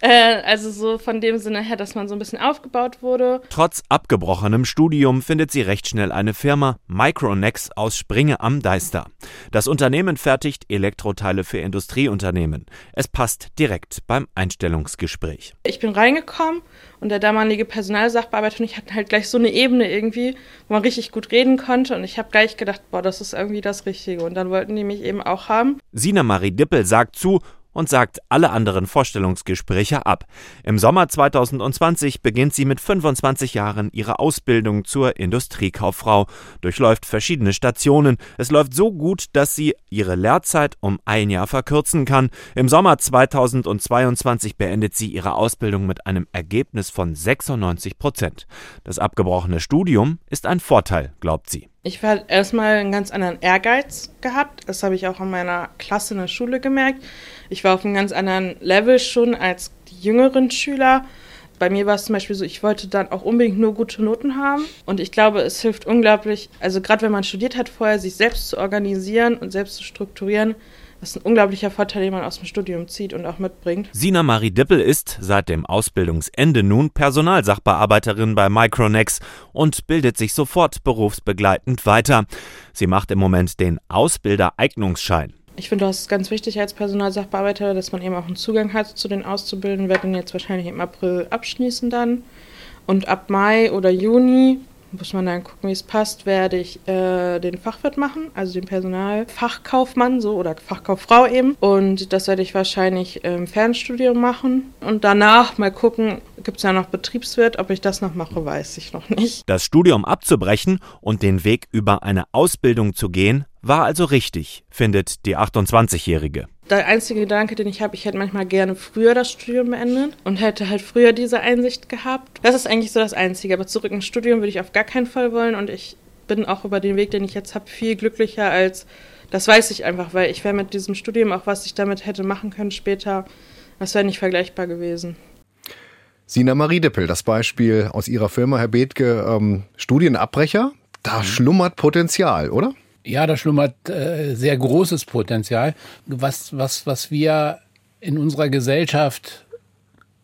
Äh, 0.00 0.42
also 0.42 0.70
so 0.70 0.98
von 0.98 1.20
dem 1.20 1.38
Sinne 1.38 1.62
her, 1.62 1.76
dass 1.76 1.94
man 1.94 2.08
so 2.08 2.14
ein 2.14 2.18
bisschen 2.18 2.38
aufgebaut 2.64 3.02
wurde. 3.02 3.42
Trotz 3.50 3.82
abgebrochenem 3.88 4.64
Studium 4.64 5.22
findet 5.22 5.50
sie 5.50 5.62
recht 5.62 5.88
schnell 5.88 6.12
eine 6.12 6.34
Firma, 6.34 6.78
Micronex 6.86 7.70
aus 7.76 7.96
Springe 7.96 8.40
am 8.40 8.62
Deister. 8.62 9.06
Das 9.50 9.68
Unternehmen 9.68 10.16
fertigt 10.16 10.64
Elektroteile 10.68 11.44
für 11.44 11.58
Industrieunternehmen. 11.58 12.66
Es 12.94 13.08
passt 13.08 13.48
direkt 13.58 14.06
beim 14.06 14.26
Einstellungsgespräch. 14.34 15.54
Ich 15.64 15.78
bin 15.78 15.90
reingekommen 15.90 16.62
und 17.00 17.10
der 17.10 17.18
damalige 17.18 17.64
Personalsachbearbeiter 17.64 18.60
und 18.60 18.64
ich 18.64 18.76
hatten 18.76 18.94
halt 18.94 19.08
gleich 19.08 19.28
so 19.28 19.38
eine 19.38 19.52
Ebene 19.52 19.90
irgendwie, 19.90 20.36
wo 20.68 20.74
man 20.74 20.82
richtig 20.82 21.12
gut 21.12 21.30
reden 21.32 21.58
konnte. 21.58 21.94
Und 21.96 22.04
ich 22.04 22.18
habe 22.18 22.30
gleich 22.30 22.56
gedacht, 22.56 22.82
boah, 22.90 23.02
das 23.02 23.20
ist 23.20 23.34
irgendwie 23.34 23.60
das 23.60 23.84
Richtige. 23.86 24.24
Und 24.24 24.34
dann 24.34 24.50
wollten 24.50 24.74
die 24.74 24.84
mich 24.84 25.02
eben 25.02 25.22
auch 25.22 25.48
haben. 25.48 25.78
Sina 25.92 26.22
Marie 26.22 26.52
Dippel 26.52 26.86
sagt 26.86 27.16
zu, 27.16 27.40
und 27.74 27.90
sagt 27.90 28.20
alle 28.30 28.50
anderen 28.50 28.86
Vorstellungsgespräche 28.86 30.06
ab. 30.06 30.24
Im 30.62 30.78
Sommer 30.78 31.08
2020 31.08 32.22
beginnt 32.22 32.54
sie 32.54 32.64
mit 32.64 32.80
25 32.80 33.52
Jahren 33.52 33.90
ihre 33.92 34.18
Ausbildung 34.18 34.86
zur 34.86 35.18
Industriekauffrau, 35.18 36.26
durchläuft 36.62 37.04
verschiedene 37.04 37.52
Stationen. 37.52 38.16
Es 38.38 38.50
läuft 38.50 38.72
so 38.72 38.92
gut, 38.92 39.26
dass 39.34 39.54
sie 39.54 39.74
ihre 39.90 40.14
Lehrzeit 40.14 40.76
um 40.80 40.98
ein 41.04 41.28
Jahr 41.28 41.46
verkürzen 41.46 42.06
kann. 42.06 42.30
Im 42.54 42.70
Sommer 42.70 42.96
2022 42.96 44.56
beendet 44.56 44.94
sie 44.94 45.08
ihre 45.08 45.34
Ausbildung 45.34 45.86
mit 45.86 46.06
einem 46.06 46.26
Ergebnis 46.32 46.88
von 46.88 47.14
96 47.14 47.98
Prozent. 47.98 48.46
Das 48.84 48.98
abgebrochene 48.98 49.60
Studium 49.60 50.18
ist 50.30 50.46
ein 50.46 50.60
Vorteil, 50.60 51.12
glaubt 51.20 51.50
sie. 51.50 51.73
Ich 51.86 52.02
habe 52.02 52.24
erstmal 52.28 52.76
einen 52.76 52.92
ganz 52.92 53.10
anderen 53.10 53.36
Ehrgeiz 53.42 54.10
gehabt. 54.22 54.62
Das 54.66 54.82
habe 54.82 54.94
ich 54.94 55.06
auch 55.06 55.20
in 55.20 55.28
meiner 55.28 55.68
Klasse 55.76 56.14
in 56.14 56.20
der 56.20 56.28
Schule 56.28 56.58
gemerkt. 56.58 57.04
Ich 57.50 57.62
war 57.62 57.74
auf 57.74 57.84
einem 57.84 57.92
ganz 57.92 58.10
anderen 58.10 58.56
Level 58.60 58.98
schon 58.98 59.34
als 59.34 59.70
die 59.90 60.00
jüngeren 60.00 60.50
Schüler. 60.50 61.04
Bei 61.58 61.68
mir 61.68 61.84
war 61.84 61.96
es 61.96 62.06
zum 62.06 62.14
Beispiel 62.14 62.36
so, 62.36 62.44
ich 62.46 62.62
wollte 62.62 62.88
dann 62.88 63.10
auch 63.10 63.20
unbedingt 63.20 63.58
nur 63.58 63.74
gute 63.74 64.02
Noten 64.02 64.36
haben. 64.36 64.64
Und 64.86 64.98
ich 64.98 65.12
glaube, 65.12 65.42
es 65.42 65.60
hilft 65.60 65.84
unglaublich, 65.84 66.48
also 66.58 66.80
gerade 66.80 67.02
wenn 67.02 67.12
man 67.12 67.22
studiert 67.22 67.54
hat 67.54 67.68
vorher, 67.68 67.98
sich 67.98 68.16
selbst 68.16 68.48
zu 68.48 68.56
organisieren 68.56 69.36
und 69.36 69.50
selbst 69.50 69.76
zu 69.76 69.84
strukturieren, 69.84 70.54
das 71.04 71.16
ist 71.16 71.22
ein 71.22 71.26
unglaublicher 71.26 71.70
Vorteil, 71.70 72.02
den 72.02 72.14
man 72.14 72.24
aus 72.24 72.38
dem 72.38 72.46
Studium 72.46 72.88
zieht 72.88 73.12
und 73.12 73.26
auch 73.26 73.38
mitbringt. 73.38 73.90
Sina 73.92 74.22
Marie 74.22 74.50
Dippel 74.50 74.80
ist 74.80 75.18
seit 75.20 75.50
dem 75.50 75.66
Ausbildungsende 75.66 76.62
nun 76.62 76.88
Personalsachbearbeiterin 76.88 78.34
bei 78.34 78.48
Micronex 78.48 79.20
und 79.52 79.86
bildet 79.86 80.16
sich 80.16 80.32
sofort 80.32 80.82
berufsbegleitend 80.82 81.84
weiter. 81.84 82.24
Sie 82.72 82.86
macht 82.86 83.10
im 83.10 83.18
Moment 83.18 83.60
den 83.60 83.80
Ausbildereignungsschein. 83.88 85.34
Ich 85.56 85.68
finde, 85.68 85.84
das 85.84 86.00
ist 86.00 86.08
ganz 86.08 86.30
wichtig 86.30 86.58
als 86.58 86.72
Personalsachbearbeiter, 86.72 87.74
dass 87.74 87.92
man 87.92 88.00
eben 88.00 88.14
auch 88.14 88.24
einen 88.24 88.36
Zugang 88.36 88.72
hat 88.72 88.96
zu 88.96 89.06
den 89.06 89.26
Auszubildenden. 89.26 89.90
Wir 89.90 89.96
werden 89.96 90.14
jetzt 90.14 90.32
wahrscheinlich 90.32 90.68
im 90.68 90.80
April 90.80 91.26
abschließen 91.28 91.90
dann. 91.90 92.22
Und 92.86 93.08
ab 93.08 93.28
Mai 93.28 93.70
oder 93.72 93.90
Juni 93.90 94.58
muss 94.98 95.12
man 95.12 95.26
dann 95.26 95.44
gucken, 95.44 95.68
wie 95.68 95.72
es 95.72 95.82
passt, 95.82 96.26
werde 96.26 96.56
ich 96.56 96.86
äh, 96.88 97.38
den 97.38 97.58
Fachwirt 97.58 97.96
machen, 97.96 98.30
also 98.34 98.54
den 98.54 98.64
Personalfachkaufmann 98.64 100.20
so 100.20 100.36
oder 100.36 100.56
Fachkauffrau 100.56 101.26
eben. 101.26 101.56
Und 101.60 102.12
das 102.12 102.28
werde 102.28 102.42
ich 102.42 102.54
wahrscheinlich 102.54 103.24
im 103.24 103.46
Fernstudium 103.46 104.20
machen. 104.20 104.74
Und 104.80 105.04
danach 105.04 105.58
mal 105.58 105.70
gucken, 105.70 106.20
gibt 106.42 106.58
es 106.58 106.62
ja 106.62 106.72
noch 106.72 106.86
Betriebswirt, 106.86 107.58
ob 107.58 107.70
ich 107.70 107.80
das 107.80 108.00
noch 108.00 108.14
mache, 108.14 108.44
weiß 108.44 108.78
ich 108.78 108.92
noch 108.92 109.08
nicht. 109.08 109.48
Das 109.48 109.64
Studium 109.64 110.04
abzubrechen 110.04 110.80
und 111.00 111.22
den 111.22 111.44
Weg 111.44 111.66
über 111.72 112.02
eine 112.02 112.24
Ausbildung 112.32 112.94
zu 112.94 113.08
gehen, 113.08 113.44
war 113.62 113.84
also 113.84 114.04
richtig, 114.04 114.64
findet 114.70 115.24
die 115.26 115.36
28-Jährige. 115.36 116.46
Der 116.70 116.86
einzige 116.86 117.20
Gedanke, 117.20 117.54
den 117.54 117.66
ich 117.66 117.82
habe, 117.82 117.94
ich 117.94 118.06
hätte 118.06 118.16
manchmal 118.16 118.46
gerne 118.46 118.74
früher 118.74 119.14
das 119.14 119.30
Studium 119.30 119.70
beendet 119.70 120.16
und 120.24 120.36
hätte 120.36 120.70
halt 120.70 120.80
früher 120.80 121.12
diese 121.12 121.40
Einsicht 121.40 121.90
gehabt. 121.90 122.40
Das 122.42 122.54
ist 122.54 122.66
eigentlich 122.66 122.92
so 122.92 123.00
das 123.00 123.12
Einzige. 123.12 123.54
Aber 123.54 123.66
zurück 123.66 123.92
ins 123.92 124.06
Studium 124.06 124.38
würde 124.38 124.48
ich 124.48 124.60
auf 124.60 124.72
gar 124.72 124.84
keinen 124.84 125.06
Fall 125.06 125.32
wollen 125.32 125.54
und 125.54 125.68
ich 125.68 125.96
bin 126.26 126.46
auch 126.46 126.64
über 126.64 126.80
den 126.80 126.96
Weg, 126.96 127.10
den 127.10 127.24
ich 127.24 127.34
jetzt 127.34 127.54
habe, 127.54 127.68
viel 127.68 127.96
glücklicher 127.96 128.50
als, 128.50 128.86
das 129.30 129.46
weiß 129.46 129.70
ich 129.72 129.84
einfach, 129.84 130.14
weil 130.14 130.30
ich 130.30 130.42
wäre 130.42 130.54
mit 130.54 130.72
diesem 130.72 130.94
Studium, 130.94 131.32
auch 131.32 131.46
was 131.46 131.66
ich 131.66 131.74
damit 131.74 132.06
hätte 132.06 132.24
machen 132.24 132.48
können 132.48 132.70
später, 132.70 133.26
das 133.78 133.94
wäre 133.94 134.04
nicht 134.04 134.18
vergleichbar 134.18 134.66
gewesen. 134.66 135.16
Sina 136.26 136.54
Marie 136.54 136.80
Dippel, 136.80 137.06
das 137.06 137.22
Beispiel 137.22 137.90
aus 137.92 138.08
Ihrer 138.08 138.30
Firma, 138.30 138.58
Herr 138.58 138.68
Bethke, 138.68 139.26
ähm, 139.28 139.64
Studienabbrecher, 139.76 140.72
da 141.02 141.18
mhm. 141.18 141.24
schlummert 141.24 141.76
Potenzial, 141.76 142.50
oder? 142.50 142.72
Ja, 143.04 143.26
da 143.26 143.36
schlummert 143.36 143.88
äh, 143.88 144.34
sehr 144.34 144.56
großes 144.56 145.04
Potenzial, 145.04 145.74
was, 146.06 146.56
was, 146.56 146.86
was 146.86 147.10
wir 147.10 147.58
in 148.00 148.18
unserer 148.18 148.48
Gesellschaft 148.48 149.44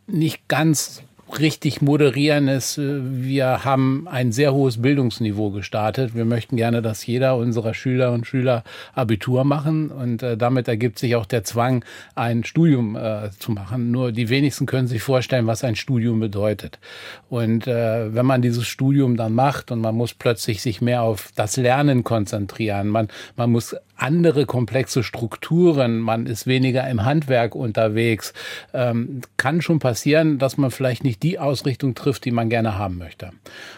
nicht 0.06 0.48
ganz 0.48 1.02
richtig 1.38 1.82
moderieren 1.82 2.48
ist, 2.48 2.78
äh, 2.78 3.00
wir 3.02 3.64
haben 3.64 4.08
ein 4.08 4.32
sehr 4.32 4.52
hohes 4.52 4.82
Bildungsniveau 4.82 5.50
gestartet. 5.50 6.14
Wir 6.14 6.24
möchten 6.24 6.56
gerne, 6.56 6.82
dass 6.82 7.06
jeder 7.06 7.36
unserer 7.36 7.74
Schüler 7.74 8.12
und 8.12 8.26
Schüler 8.26 8.64
Abitur 8.94 9.44
machen 9.44 9.90
und 9.90 10.22
äh, 10.22 10.36
damit 10.36 10.68
ergibt 10.68 10.98
sich 10.98 11.16
auch 11.16 11.26
der 11.26 11.44
Zwang, 11.44 11.84
ein 12.14 12.44
Studium 12.44 12.96
äh, 12.96 13.30
zu 13.38 13.52
machen. 13.52 13.90
Nur 13.90 14.12
die 14.12 14.28
wenigsten 14.28 14.66
können 14.66 14.88
sich 14.88 15.02
vorstellen, 15.02 15.46
was 15.46 15.64
ein 15.64 15.76
Studium 15.76 16.20
bedeutet. 16.20 16.78
Und 17.28 17.66
äh, 17.66 18.14
wenn 18.14 18.26
man 18.26 18.42
dieses 18.42 18.66
Studium 18.66 19.16
dann 19.16 19.34
macht 19.34 19.70
und 19.70 19.80
man 19.80 19.94
muss 19.94 20.14
plötzlich 20.14 20.62
sich 20.62 20.80
mehr 20.80 21.02
auf 21.02 21.30
das 21.34 21.56
Lernen 21.56 22.04
konzentrieren, 22.04 22.88
man, 22.88 23.08
man 23.36 23.50
muss 23.50 23.76
andere 24.00 24.46
komplexe 24.46 25.02
Strukturen, 25.02 25.98
man 25.98 26.26
ist 26.26 26.46
weniger 26.46 26.88
im 26.88 27.04
Handwerk 27.04 27.54
unterwegs, 27.54 28.32
ähm, 28.72 29.20
kann 29.36 29.60
schon 29.62 29.78
passieren, 29.78 30.38
dass 30.38 30.56
man 30.56 30.70
vielleicht 30.70 31.04
nicht 31.04 31.22
die 31.22 31.38
Ausrichtung 31.38 31.94
trifft, 31.94 32.24
die 32.24 32.30
man 32.30 32.48
gerne 32.48 32.78
haben 32.78 32.98
möchte. 32.98 33.30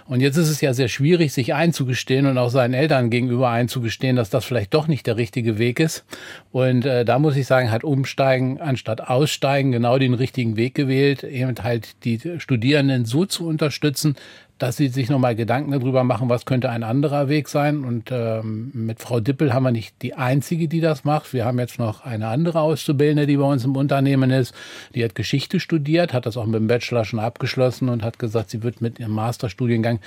Und 0.07 0.21
jetzt 0.21 0.37
ist 0.37 0.49
es 0.49 0.61
ja 0.61 0.75
sehr 0.75 0.89
schwierig, 0.89 1.33
sich 1.33 1.55
einzugestehen 1.55 2.27
und 2.27 2.39
auch 2.39 2.51
seinen 2.51 2.75
Eltern 2.75 3.11
gegenüber 3.11 3.51
einzugestehen, 3.51 4.17
dass 4.17 4.31
das 4.31 4.45
vielleicht 4.45 4.75
doch 4.75 4.87
nicht 4.87 5.07
der 5.07 5.17
richtige 5.17 5.59
Weg 5.59 5.81
ist. 5.81 6.05
Und 6.53 6.87
äh, 6.87 7.05
da 7.05 7.19
muss 7.19 7.37
ich 7.37 7.47
sagen, 7.47 7.71
hat 7.71 7.85
Umsteigen 7.85 8.61
anstatt 8.61 9.01
Aussteigen 9.01 9.73
genau 9.73 9.99
den 9.99 10.15
richtigen 10.15 10.57
Weg 10.57 10.75
gewählt, 10.75 11.25
eben 11.25 11.55
halt 11.63 12.05
die 12.05 12.21
Studierenden 12.39 13.05
so 13.05 13.25
zu 13.25 13.47
unterstützen, 13.47 14.17
dass 14.63 14.77
sie 14.77 14.87
sich 14.87 15.11
nochmal 15.11 15.35
Gedanken 15.35 15.73
darüber 15.73 16.05
machen, 16.05 16.29
was 16.29 16.47
könnte 16.47 16.71
ein 16.71 16.85
anderer 16.85 17.29
Weg 17.29 17.49
sein. 17.49 17.83
Und 17.83 18.11
ähm, 18.13 18.71
mit 18.73 19.01
Frau 19.01 19.19
Dippel 19.19 19.53
haben 19.53 19.65
wir 19.65 19.73
nicht 19.73 20.01
die 20.03 20.15
einzige, 20.15 20.69
die 20.69 20.81
das 20.81 21.03
macht. 21.03 21.33
Wir 21.33 21.45
haben 21.45 21.59
jetzt 21.59 21.81
noch 21.81 22.05
eine 22.05 22.29
andere 22.29 22.61
Auszubildende, 22.61 23.27
die 23.27 23.37
bei 23.37 23.43
uns 23.43 23.65
im 23.65 23.75
Unternehmen 23.75 24.31
ist. 24.31 24.55
Die 24.95 25.03
hat 25.03 25.17
Geschichte 25.17 25.59
studiert, 25.59 26.13
hat 26.13 26.27
das 26.27 26.37
auch 26.37 26.47
mit 26.47 26.55
dem 26.61 26.69
Bachelor 26.69 27.05
schon 27.05 27.19
abgeschlossen 27.19 27.89
und 27.89 28.05
hat 28.05 28.21
gesagt, 28.21 28.51
sie 28.51 28.63
wird 28.63 28.81
mit 28.81 29.01
ihrem 29.01 29.11
Masterstudiengang 29.11 29.99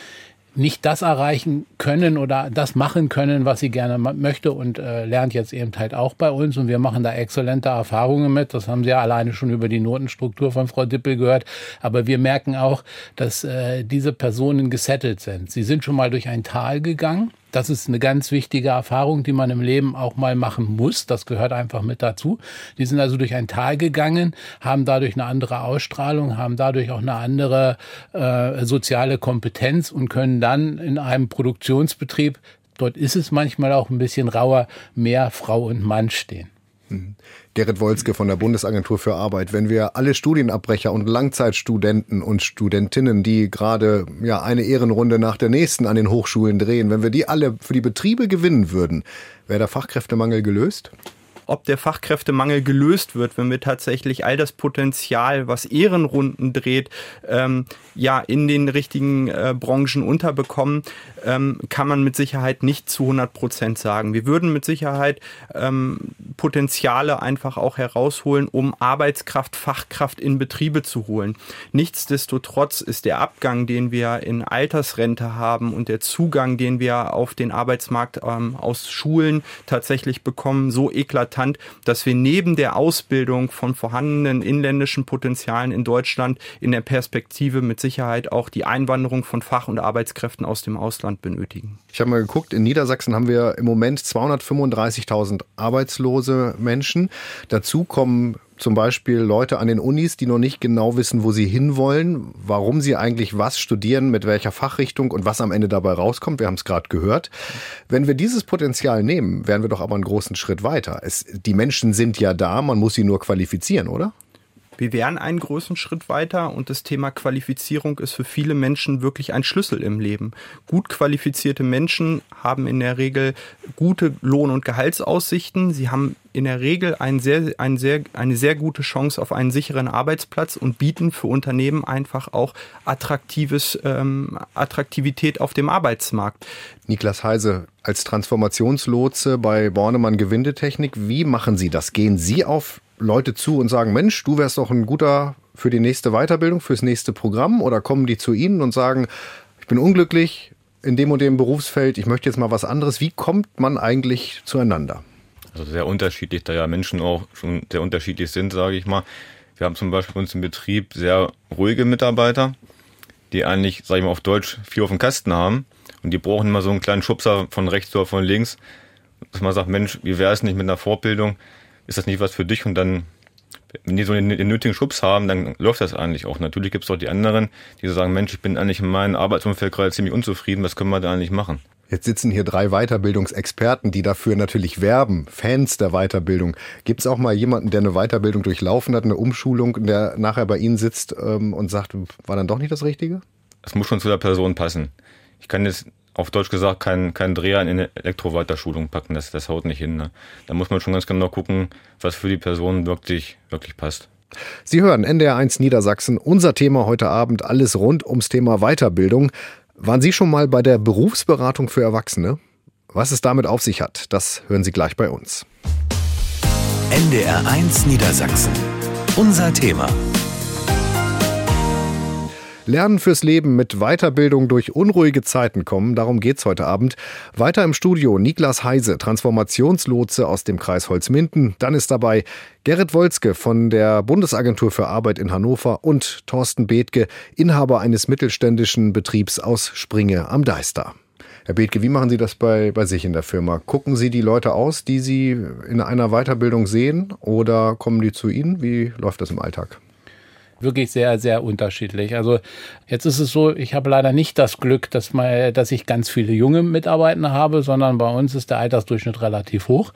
nicht 0.55 0.85
das 0.85 1.01
erreichen 1.01 1.65
können 1.77 2.17
oder 2.17 2.49
das 2.51 2.75
machen 2.75 3.09
können, 3.09 3.45
was 3.45 3.59
sie 3.59 3.69
gerne 3.69 3.97
möchte 3.97 4.51
und 4.51 4.79
äh, 4.79 5.05
lernt 5.05 5.33
jetzt 5.33 5.53
eben 5.53 5.71
halt 5.77 5.93
auch 5.93 6.13
bei 6.13 6.31
uns 6.31 6.57
und 6.57 6.67
wir 6.67 6.79
machen 6.79 7.03
da 7.03 7.13
exzellente 7.13 7.69
Erfahrungen 7.69 8.33
mit. 8.33 8.53
Das 8.53 8.67
haben 8.67 8.83
Sie 8.83 8.89
ja 8.89 9.01
alleine 9.01 9.33
schon 9.33 9.49
über 9.49 9.69
die 9.69 9.79
Notenstruktur 9.79 10.51
von 10.51 10.67
Frau 10.67 10.85
Dippel 10.85 11.17
gehört. 11.17 11.45
Aber 11.81 12.07
wir 12.07 12.17
merken 12.17 12.55
auch, 12.55 12.83
dass 13.15 13.43
äh, 13.43 13.83
diese 13.83 14.13
Personen 14.13 14.69
gesettelt 14.69 15.19
sind. 15.19 15.51
Sie 15.51 15.63
sind 15.63 15.83
schon 15.83 15.95
mal 15.95 16.09
durch 16.09 16.27
ein 16.27 16.43
Tal 16.43 16.81
gegangen 16.81 17.31
das 17.55 17.69
ist 17.69 17.87
eine 17.87 17.99
ganz 17.99 18.31
wichtige 18.31 18.69
Erfahrung, 18.69 19.23
die 19.23 19.31
man 19.31 19.49
im 19.49 19.61
Leben 19.61 19.95
auch 19.95 20.17
mal 20.17 20.35
machen 20.35 20.75
muss. 20.75 21.05
Das 21.05 21.25
gehört 21.25 21.53
einfach 21.53 21.81
mit 21.81 22.01
dazu. 22.01 22.37
Die 22.77 22.85
sind 22.85 22.99
also 22.99 23.15
durch 23.15 23.33
ein 23.33 23.47
Tal 23.47 23.77
gegangen, 23.77 24.35
haben 24.59 24.83
dadurch 24.83 25.13
eine 25.15 25.23
andere 25.23 25.61
Ausstrahlung, 25.61 26.37
haben 26.37 26.57
dadurch 26.57 26.91
auch 26.91 26.99
eine 26.99 27.13
andere 27.13 27.77
äh, 28.11 28.65
soziale 28.65 29.17
Kompetenz 29.17 29.91
und 29.91 30.09
können 30.09 30.41
dann 30.41 30.79
in 30.79 30.97
einem 30.97 31.29
Produktionsbetrieb, 31.29 32.39
dort 32.77 32.97
ist 32.97 33.15
es 33.15 33.31
manchmal 33.31 33.71
auch 33.71 33.89
ein 33.89 33.99
bisschen 33.99 34.27
rauer, 34.27 34.67
mehr 34.93 35.31
Frau 35.31 35.63
und 35.63 35.81
Mann 35.81 36.09
stehen. 36.09 36.49
Mhm. 36.89 37.15
Gerrit 37.53 37.79
Wolzke 37.79 38.13
von 38.13 38.27
der 38.27 38.35
Bundesagentur 38.35 38.99
für 38.99 39.15
Arbeit. 39.15 39.53
Wenn 39.53 39.69
wir 39.69 39.95
alle 39.95 40.13
Studienabbrecher 40.13 40.91
und 40.91 41.07
Langzeitstudenten 41.07 42.21
und 42.21 42.43
Studentinnen, 42.43 43.23
die 43.23 43.49
gerade 43.49 44.05
ja 44.21 44.41
eine 44.41 44.63
Ehrenrunde 44.63 45.19
nach 45.19 45.37
der 45.37 45.49
nächsten 45.49 45.85
an 45.87 45.95
den 45.95 46.09
Hochschulen 46.09 46.59
drehen, 46.59 46.89
wenn 46.89 47.03
wir 47.03 47.09
die 47.09 47.27
alle 47.27 47.55
für 47.59 47.73
die 47.73 47.81
Betriebe 47.81 48.27
gewinnen 48.27 48.71
würden, 48.71 49.03
wäre 49.47 49.59
der 49.59 49.67
Fachkräftemangel 49.67 50.41
gelöst? 50.41 50.91
Ob 51.45 51.65
der 51.65 51.77
Fachkräftemangel 51.77 52.61
gelöst 52.61 53.15
wird, 53.15 53.37
wenn 53.37 53.49
wir 53.49 53.59
tatsächlich 53.59 54.25
all 54.25 54.37
das 54.37 54.51
Potenzial, 54.51 55.47
was 55.47 55.65
Ehrenrunden 55.65 56.53
dreht, 56.53 56.89
ähm, 57.27 57.65
ja 57.93 58.19
in 58.19 58.47
den 58.47 58.67
richtigen 58.67 59.27
äh, 59.27 59.53
Branchen 59.57 60.03
unterbekommen, 60.03 60.83
ähm, 61.23 61.59
kann 61.69 61.87
man 61.87 62.03
mit 62.03 62.15
Sicherheit 62.15 62.63
nicht 62.63 62.89
zu 62.89 63.03
100 63.03 63.33
Prozent 63.33 63.77
sagen. 63.77 64.13
Wir 64.13 64.25
würden 64.25 64.51
mit 64.51 64.65
Sicherheit 64.65 65.21
ähm, 65.53 65.99
Potenziale 66.37 67.21
einfach 67.21 67.57
auch 67.57 67.77
herausholen, 67.77 68.47
um 68.47 68.75
Arbeitskraft, 68.79 69.55
Fachkraft 69.55 70.19
in 70.19 70.37
Betriebe 70.37 70.81
zu 70.81 71.07
holen. 71.07 71.37
Nichtsdestotrotz 71.71 72.81
ist 72.81 73.05
der 73.05 73.19
Abgang, 73.19 73.67
den 73.67 73.91
wir 73.91 74.23
in 74.23 74.43
Altersrente 74.43 75.35
haben 75.35 75.73
und 75.73 75.87
der 75.87 75.99
Zugang, 75.99 76.57
den 76.57 76.79
wir 76.79 77.13
auf 77.13 77.33
den 77.33 77.51
Arbeitsmarkt 77.51 78.19
ähm, 78.23 78.55
aus 78.55 78.91
Schulen 78.91 79.43
tatsächlich 79.65 80.23
bekommen, 80.23 80.71
so 80.71 80.91
eklatant, 80.91 81.34
dass 81.83 82.05
wir 82.05 82.15
neben 82.15 82.55
der 82.55 82.75
Ausbildung 82.75 83.51
von 83.51 83.75
vorhandenen 83.75 84.41
inländischen 84.41 85.05
Potenzialen 85.05 85.71
in 85.71 85.83
Deutschland 85.83 86.39
in 86.61 86.71
der 86.71 86.81
Perspektive 86.81 87.61
mit 87.61 87.79
Sicherheit 87.79 88.31
auch 88.31 88.49
die 88.49 88.65
Einwanderung 88.65 89.23
von 89.23 89.41
Fach- 89.41 89.67
und 89.67 89.79
Arbeitskräften 89.79 90.45
aus 90.45 90.61
dem 90.61 90.77
Ausland 90.77 91.21
benötigen. 91.21 91.79
Ich 91.91 91.99
habe 91.99 92.09
mal 92.09 92.21
geguckt, 92.21 92.53
in 92.53 92.63
Niedersachsen 92.63 93.15
haben 93.15 93.27
wir 93.27 93.57
im 93.57 93.65
Moment 93.65 93.99
235.000 93.99 95.41
arbeitslose 95.55 96.55
Menschen. 96.57 97.09
Dazu 97.49 97.83
kommen 97.83 98.35
zum 98.57 98.73
Beispiel 98.73 99.17
Leute 99.17 99.59
an 99.59 99.67
den 99.67 99.79
Unis, 99.79 100.17
die 100.17 100.25
noch 100.25 100.37
nicht 100.37 100.61
genau 100.61 100.97
wissen, 100.97 101.23
wo 101.23 101.31
sie 101.31 101.45
hinwollen, 101.45 102.33
warum 102.35 102.81
sie 102.81 102.95
eigentlich 102.95 103.37
was 103.37 103.59
studieren, 103.59 104.09
mit 104.09 104.25
welcher 104.25 104.51
Fachrichtung 104.51 105.11
und 105.11 105.25
was 105.25 105.41
am 105.41 105.51
Ende 105.51 105.67
dabei 105.67 105.93
rauskommt. 105.93 106.39
Wir 106.39 106.47
haben 106.47 106.55
es 106.55 106.63
gerade 106.63 106.89
gehört. 106.89 107.29
Wenn 107.89 108.07
wir 108.07 108.13
dieses 108.13 108.43
Potenzial 108.43 109.03
nehmen, 109.03 109.47
wären 109.47 109.61
wir 109.61 109.69
doch 109.69 109.81
aber 109.81 109.95
einen 109.95 110.05
großen 110.05 110.35
Schritt 110.35 110.63
weiter. 110.63 111.01
Es, 111.03 111.25
die 111.29 111.53
Menschen 111.53 111.93
sind 111.93 112.19
ja 112.19 112.33
da, 112.33 112.61
man 112.61 112.77
muss 112.77 112.95
sie 112.95 113.03
nur 113.03 113.19
qualifizieren, 113.19 113.87
oder? 113.87 114.13
Wir 114.77 114.93
wären 114.93 115.17
einen 115.17 115.39
großen 115.39 115.75
Schritt 115.75 116.09
weiter 116.09 116.53
und 116.53 116.69
das 116.69 116.83
Thema 116.83 117.11
Qualifizierung 117.11 117.99
ist 117.99 118.13
für 118.13 118.23
viele 118.23 118.53
Menschen 118.53 119.01
wirklich 119.01 119.33
ein 119.33 119.43
Schlüssel 119.43 119.81
im 119.81 119.99
Leben. 119.99 120.31
Gut 120.67 120.89
qualifizierte 120.89 121.63
Menschen 121.63 122.21
haben 122.43 122.67
in 122.67 122.79
der 122.79 122.97
Regel 122.97 123.33
gute 123.75 124.13
Lohn- 124.21 124.51
und 124.51 124.65
Gehaltsaussichten. 124.65 125.73
Sie 125.73 125.89
haben 125.89 126.15
in 126.33 126.43
der 126.43 126.59
Regel 126.59 126.95
ein 126.99 127.19
sehr, 127.19 127.53
ein 127.57 127.77
sehr, 127.77 128.01
eine 128.13 128.35
sehr 128.35 128.55
gute 128.55 128.81
Chance 128.81 129.21
auf 129.21 129.31
einen 129.31 129.51
sicheren 129.51 129.87
Arbeitsplatz 129.87 130.57
und 130.57 130.77
bieten 130.77 131.11
für 131.11 131.27
Unternehmen 131.27 131.85
einfach 131.85 132.33
auch 132.33 132.53
attraktives, 132.83 133.79
ähm, 133.83 134.37
Attraktivität 134.53 135.39
auf 135.39 135.53
dem 135.53 135.69
Arbeitsmarkt. 135.69 136.45
Niklas 136.87 137.23
Heise, 137.23 137.67
als 137.83 138.03
Transformationslotse 138.03 139.37
bei 139.37 139.69
Bornemann 139.69 140.17
Gewindetechnik, 140.17 140.93
wie 140.95 141.23
machen 141.23 141.57
Sie 141.57 141.69
das? 141.69 141.93
Gehen 141.93 142.17
Sie 142.17 142.43
auf 142.43 142.81
Leute 142.97 143.33
zu 143.33 143.57
und 143.57 143.69
sagen, 143.69 143.93
Mensch, 143.93 144.23
du 144.23 144.37
wärst 144.37 144.57
doch 144.57 144.71
ein 144.71 144.85
guter 144.85 145.35
für 145.53 145.69
die 145.69 145.79
nächste 145.79 146.11
Weiterbildung, 146.11 146.61
fürs 146.61 146.81
nächste 146.81 147.13
Programm? 147.13 147.61
Oder 147.61 147.81
kommen 147.81 148.05
die 148.05 148.17
zu 148.17 148.33
Ihnen 148.33 148.61
und 148.61 148.73
sagen, 148.73 149.07
ich 149.59 149.67
bin 149.67 149.77
unglücklich 149.77 150.51
in 150.83 150.95
dem 150.95 151.11
und 151.11 151.19
dem 151.19 151.37
Berufsfeld, 151.37 151.97
ich 151.97 152.05
möchte 152.05 152.29
jetzt 152.29 152.37
mal 152.37 152.51
was 152.51 152.63
anderes. 152.63 153.01
Wie 153.01 153.11
kommt 153.11 153.59
man 153.59 153.77
eigentlich 153.77 154.41
zueinander? 154.45 155.03
Also 155.53 155.71
sehr 155.71 155.87
unterschiedlich, 155.87 156.43
da 156.43 156.53
ja 156.53 156.67
Menschen 156.67 157.01
auch 157.01 157.27
schon 157.33 157.63
sehr 157.71 157.81
unterschiedlich 157.81 158.31
sind, 158.31 158.53
sage 158.53 158.75
ich 158.75 158.85
mal. 158.85 159.03
Wir 159.57 159.65
haben 159.65 159.75
zum 159.75 159.89
Beispiel 159.89 160.13
bei 160.13 160.19
uns 160.19 160.35
im 160.35 160.41
Betrieb 160.41 160.93
sehr 160.93 161.31
ruhige 161.57 161.85
Mitarbeiter, 161.85 162.53
die 163.31 163.45
eigentlich, 163.45 163.83
sage 163.85 163.99
ich 163.99 164.05
mal 164.05 164.11
auf 164.11 164.19
Deutsch, 164.19 164.59
viel 164.63 164.83
auf 164.83 164.89
dem 164.89 164.99
Kasten 164.99 165.33
haben. 165.33 165.65
Und 166.03 166.11
die 166.11 166.17
brauchen 166.17 166.49
immer 166.49 166.61
so 166.61 166.69
einen 166.69 166.81
kleinen 166.81 167.01
Schubser 167.01 167.47
von 167.49 167.67
rechts 167.67 167.95
oder 167.95 168.05
von 168.05 168.23
links, 168.23 168.57
dass 169.31 169.41
man 169.41 169.53
sagt, 169.53 169.69
Mensch, 169.69 169.99
wie 170.03 170.17
wäre 170.17 170.33
es 170.33 170.43
nicht 170.43 170.55
mit 170.55 170.65
einer 170.65 170.77
Fortbildung? 170.77 171.37
Ist 171.87 171.97
das 171.97 172.05
nicht 172.05 172.19
was 172.19 172.33
für 172.33 172.45
dich? 172.45 172.65
Und 172.65 172.75
dann, 172.75 173.03
wenn 173.83 173.97
die 173.97 174.03
so 174.03 174.13
den, 174.13 174.29
den 174.29 174.47
nötigen 174.47 174.73
Schubs 174.73 175.03
haben, 175.03 175.27
dann 175.27 175.55
läuft 175.57 175.81
das 175.81 175.93
eigentlich 175.93 176.25
auch. 176.25 176.39
Natürlich 176.39 176.71
gibt 176.71 176.83
es 176.83 176.91
auch 176.91 176.97
die 176.97 177.09
anderen, 177.09 177.49
die 177.81 177.87
so 177.87 177.93
sagen, 177.93 178.13
Mensch, 178.13 178.33
ich 178.33 178.41
bin 178.41 178.57
eigentlich 178.57 178.79
in 178.79 178.87
meinem 178.87 179.15
Arbeitsumfeld 179.15 179.73
gerade 179.73 179.91
ziemlich 179.91 180.13
unzufrieden, 180.13 180.63
was 180.63 180.75
können 180.75 180.89
wir 180.89 180.99
da 180.99 181.13
eigentlich 181.13 181.31
machen? 181.31 181.59
Jetzt 181.87 182.05
sitzen 182.05 182.31
hier 182.31 182.43
drei 182.43 182.69
Weiterbildungsexperten, 182.69 183.91
die 183.91 184.01
dafür 184.01 184.35
natürlich 184.35 184.81
werben, 184.81 185.27
Fans 185.29 185.77
der 185.77 185.91
Weiterbildung. 185.91 186.57
Gibt 186.83 187.01
es 187.01 187.07
auch 187.07 187.17
mal 187.17 187.33
jemanden, 187.33 187.69
der 187.69 187.81
eine 187.81 187.91
Weiterbildung 187.91 188.41
durchlaufen 188.41 188.95
hat, 188.95 189.03
eine 189.03 189.15
Umschulung, 189.15 189.85
der 189.85 190.15
nachher 190.17 190.47
bei 190.47 190.57
Ihnen 190.57 190.77
sitzt 190.77 191.15
ähm, 191.21 191.53
und 191.53 191.69
sagt, 191.69 191.95
war 192.25 192.35
dann 192.35 192.47
doch 192.47 192.57
nicht 192.57 192.71
das 192.71 192.83
Richtige? 192.83 193.21
Es 193.61 193.75
muss 193.75 193.87
schon 193.87 193.99
zu 193.99 194.07
der 194.07 194.17
Person 194.17 194.55
passen. 194.55 194.89
Ich 195.39 195.47
kann 195.47 195.65
jetzt 195.65 195.85
auf 196.15 196.31
Deutsch 196.31 196.49
gesagt 196.49 196.79
keinen 196.79 197.13
kein 197.13 197.35
Dreher 197.35 197.61
in 197.61 197.69
eine 197.69 197.89
Elektroweiterschulung 197.95 198.89
packen. 198.89 199.13
Das, 199.13 199.31
das 199.31 199.49
haut 199.49 199.65
nicht 199.65 199.77
hin. 199.77 199.97
Ne? 199.97 200.11
Da 200.47 200.53
muss 200.53 200.69
man 200.69 200.79
schon 200.79 200.93
ganz 200.93 201.05
genau 201.05 201.29
gucken, 201.29 201.69
was 201.99 202.15
für 202.15 202.29
die 202.29 202.37
Person 202.37 202.85
wirklich, 202.85 203.37
wirklich 203.49 203.77
passt. 203.77 204.07
Sie 204.63 204.81
hören 204.81 205.05
NDR1 205.05 205.61
Niedersachsen. 205.61 206.17
Unser 206.17 206.53
Thema 206.53 206.85
heute 206.85 207.09
Abend 207.09 207.45
alles 207.45 207.75
rund 207.75 208.05
ums 208.05 208.29
Thema 208.29 208.59
Weiterbildung. 208.59 209.31
Waren 209.75 210.01
Sie 210.01 210.13
schon 210.13 210.29
mal 210.29 210.47
bei 210.47 210.61
der 210.61 210.77
Berufsberatung 210.77 211.69
für 211.69 211.83
Erwachsene? 211.83 212.39
Was 212.87 213.11
es 213.11 213.19
damit 213.21 213.45
auf 213.45 213.61
sich 213.61 213.81
hat, 213.81 214.13
das 214.13 214.43
hören 214.47 214.63
Sie 214.63 214.71
gleich 214.71 214.95
bei 214.95 215.09
uns. 215.09 215.45
NDR1 216.91 217.87
Niedersachsen. 217.87 218.53
Unser 219.17 219.53
Thema. 219.53 219.89
Lernen 222.67 222.97
fürs 222.97 223.21
Leben 223.21 223.55
mit 223.55 223.79
Weiterbildung 223.79 224.47
durch 224.47 224.75
unruhige 224.75 225.21
Zeiten 225.21 225.65
kommen, 225.65 225.95
darum 225.95 226.19
geht's 226.19 226.45
heute 226.45 226.65
Abend. 226.65 226.95
Weiter 227.35 227.63
im 227.63 227.75
Studio 227.75 228.17
Niklas 228.17 228.63
Heise, 228.63 228.97
Transformationslotse 228.97 230.27
aus 230.27 230.43
dem 230.43 230.57
Kreis 230.57 230.89
Holzminden. 230.89 231.55
Dann 231.59 231.75
ist 231.75 231.91
dabei 231.91 232.23
Gerrit 232.63 232.95
Wolzke 232.95 233.35
von 233.35 233.69
der 233.69 234.01
Bundesagentur 234.01 234.71
für 234.71 234.87
Arbeit 234.87 235.19
in 235.19 235.31
Hannover 235.31 235.83
und 235.83 236.25
Thorsten 236.25 236.65
Bethke, 236.65 237.07
Inhaber 237.35 237.81
eines 237.81 238.07
mittelständischen 238.07 238.93
Betriebs 238.93 239.37
aus 239.37 239.69
Springe 239.75 240.29
am 240.29 240.43
Deister. 240.43 240.95
Herr 241.45 241.53
Bethke, 241.53 241.83
wie 241.83 241.89
machen 241.89 242.09
Sie 242.09 242.17
das 242.17 242.33
bei, 242.33 242.71
bei 242.71 242.87
sich 242.87 243.05
in 243.05 243.13
der 243.13 243.21
Firma? 243.21 243.61
Gucken 243.63 243.95
Sie 243.95 244.09
die 244.09 244.21
Leute 244.21 244.53
aus, 244.53 244.83
die 244.83 244.97
Sie 244.97 245.37
in 245.69 245.81
einer 245.81 246.09
Weiterbildung 246.09 246.65
sehen 246.65 247.13
oder 247.19 247.75
kommen 247.75 248.01
die 248.01 248.11
zu 248.11 248.29
Ihnen? 248.29 248.63
Wie 248.63 248.91
läuft 248.97 249.21
das 249.21 249.29
im 249.29 249.37
Alltag? 249.37 249.79
Wirklich 250.59 250.91
sehr, 250.91 251.19
sehr 251.19 251.43
unterschiedlich. 251.43 252.15
Also 252.15 252.39
jetzt 252.87 253.05
ist 253.05 253.19
es 253.19 253.31
so, 253.31 253.55
ich 253.55 253.73
habe 253.73 253.89
leider 253.89 254.13
nicht 254.13 254.37
das 254.39 254.57
Glück, 254.57 254.89
dass, 254.91 255.13
mal, 255.13 255.51
dass 255.51 255.71
ich 255.71 255.85
ganz 255.85 256.09
viele 256.09 256.33
junge 256.33 256.63
Mitarbeiter 256.63 257.31
habe, 257.31 257.61
sondern 257.61 257.97
bei 257.97 258.09
uns 258.09 258.35
ist 258.35 258.49
der 258.49 258.59
Altersdurchschnitt 258.59 259.21
relativ 259.21 259.67
hoch. 259.67 259.93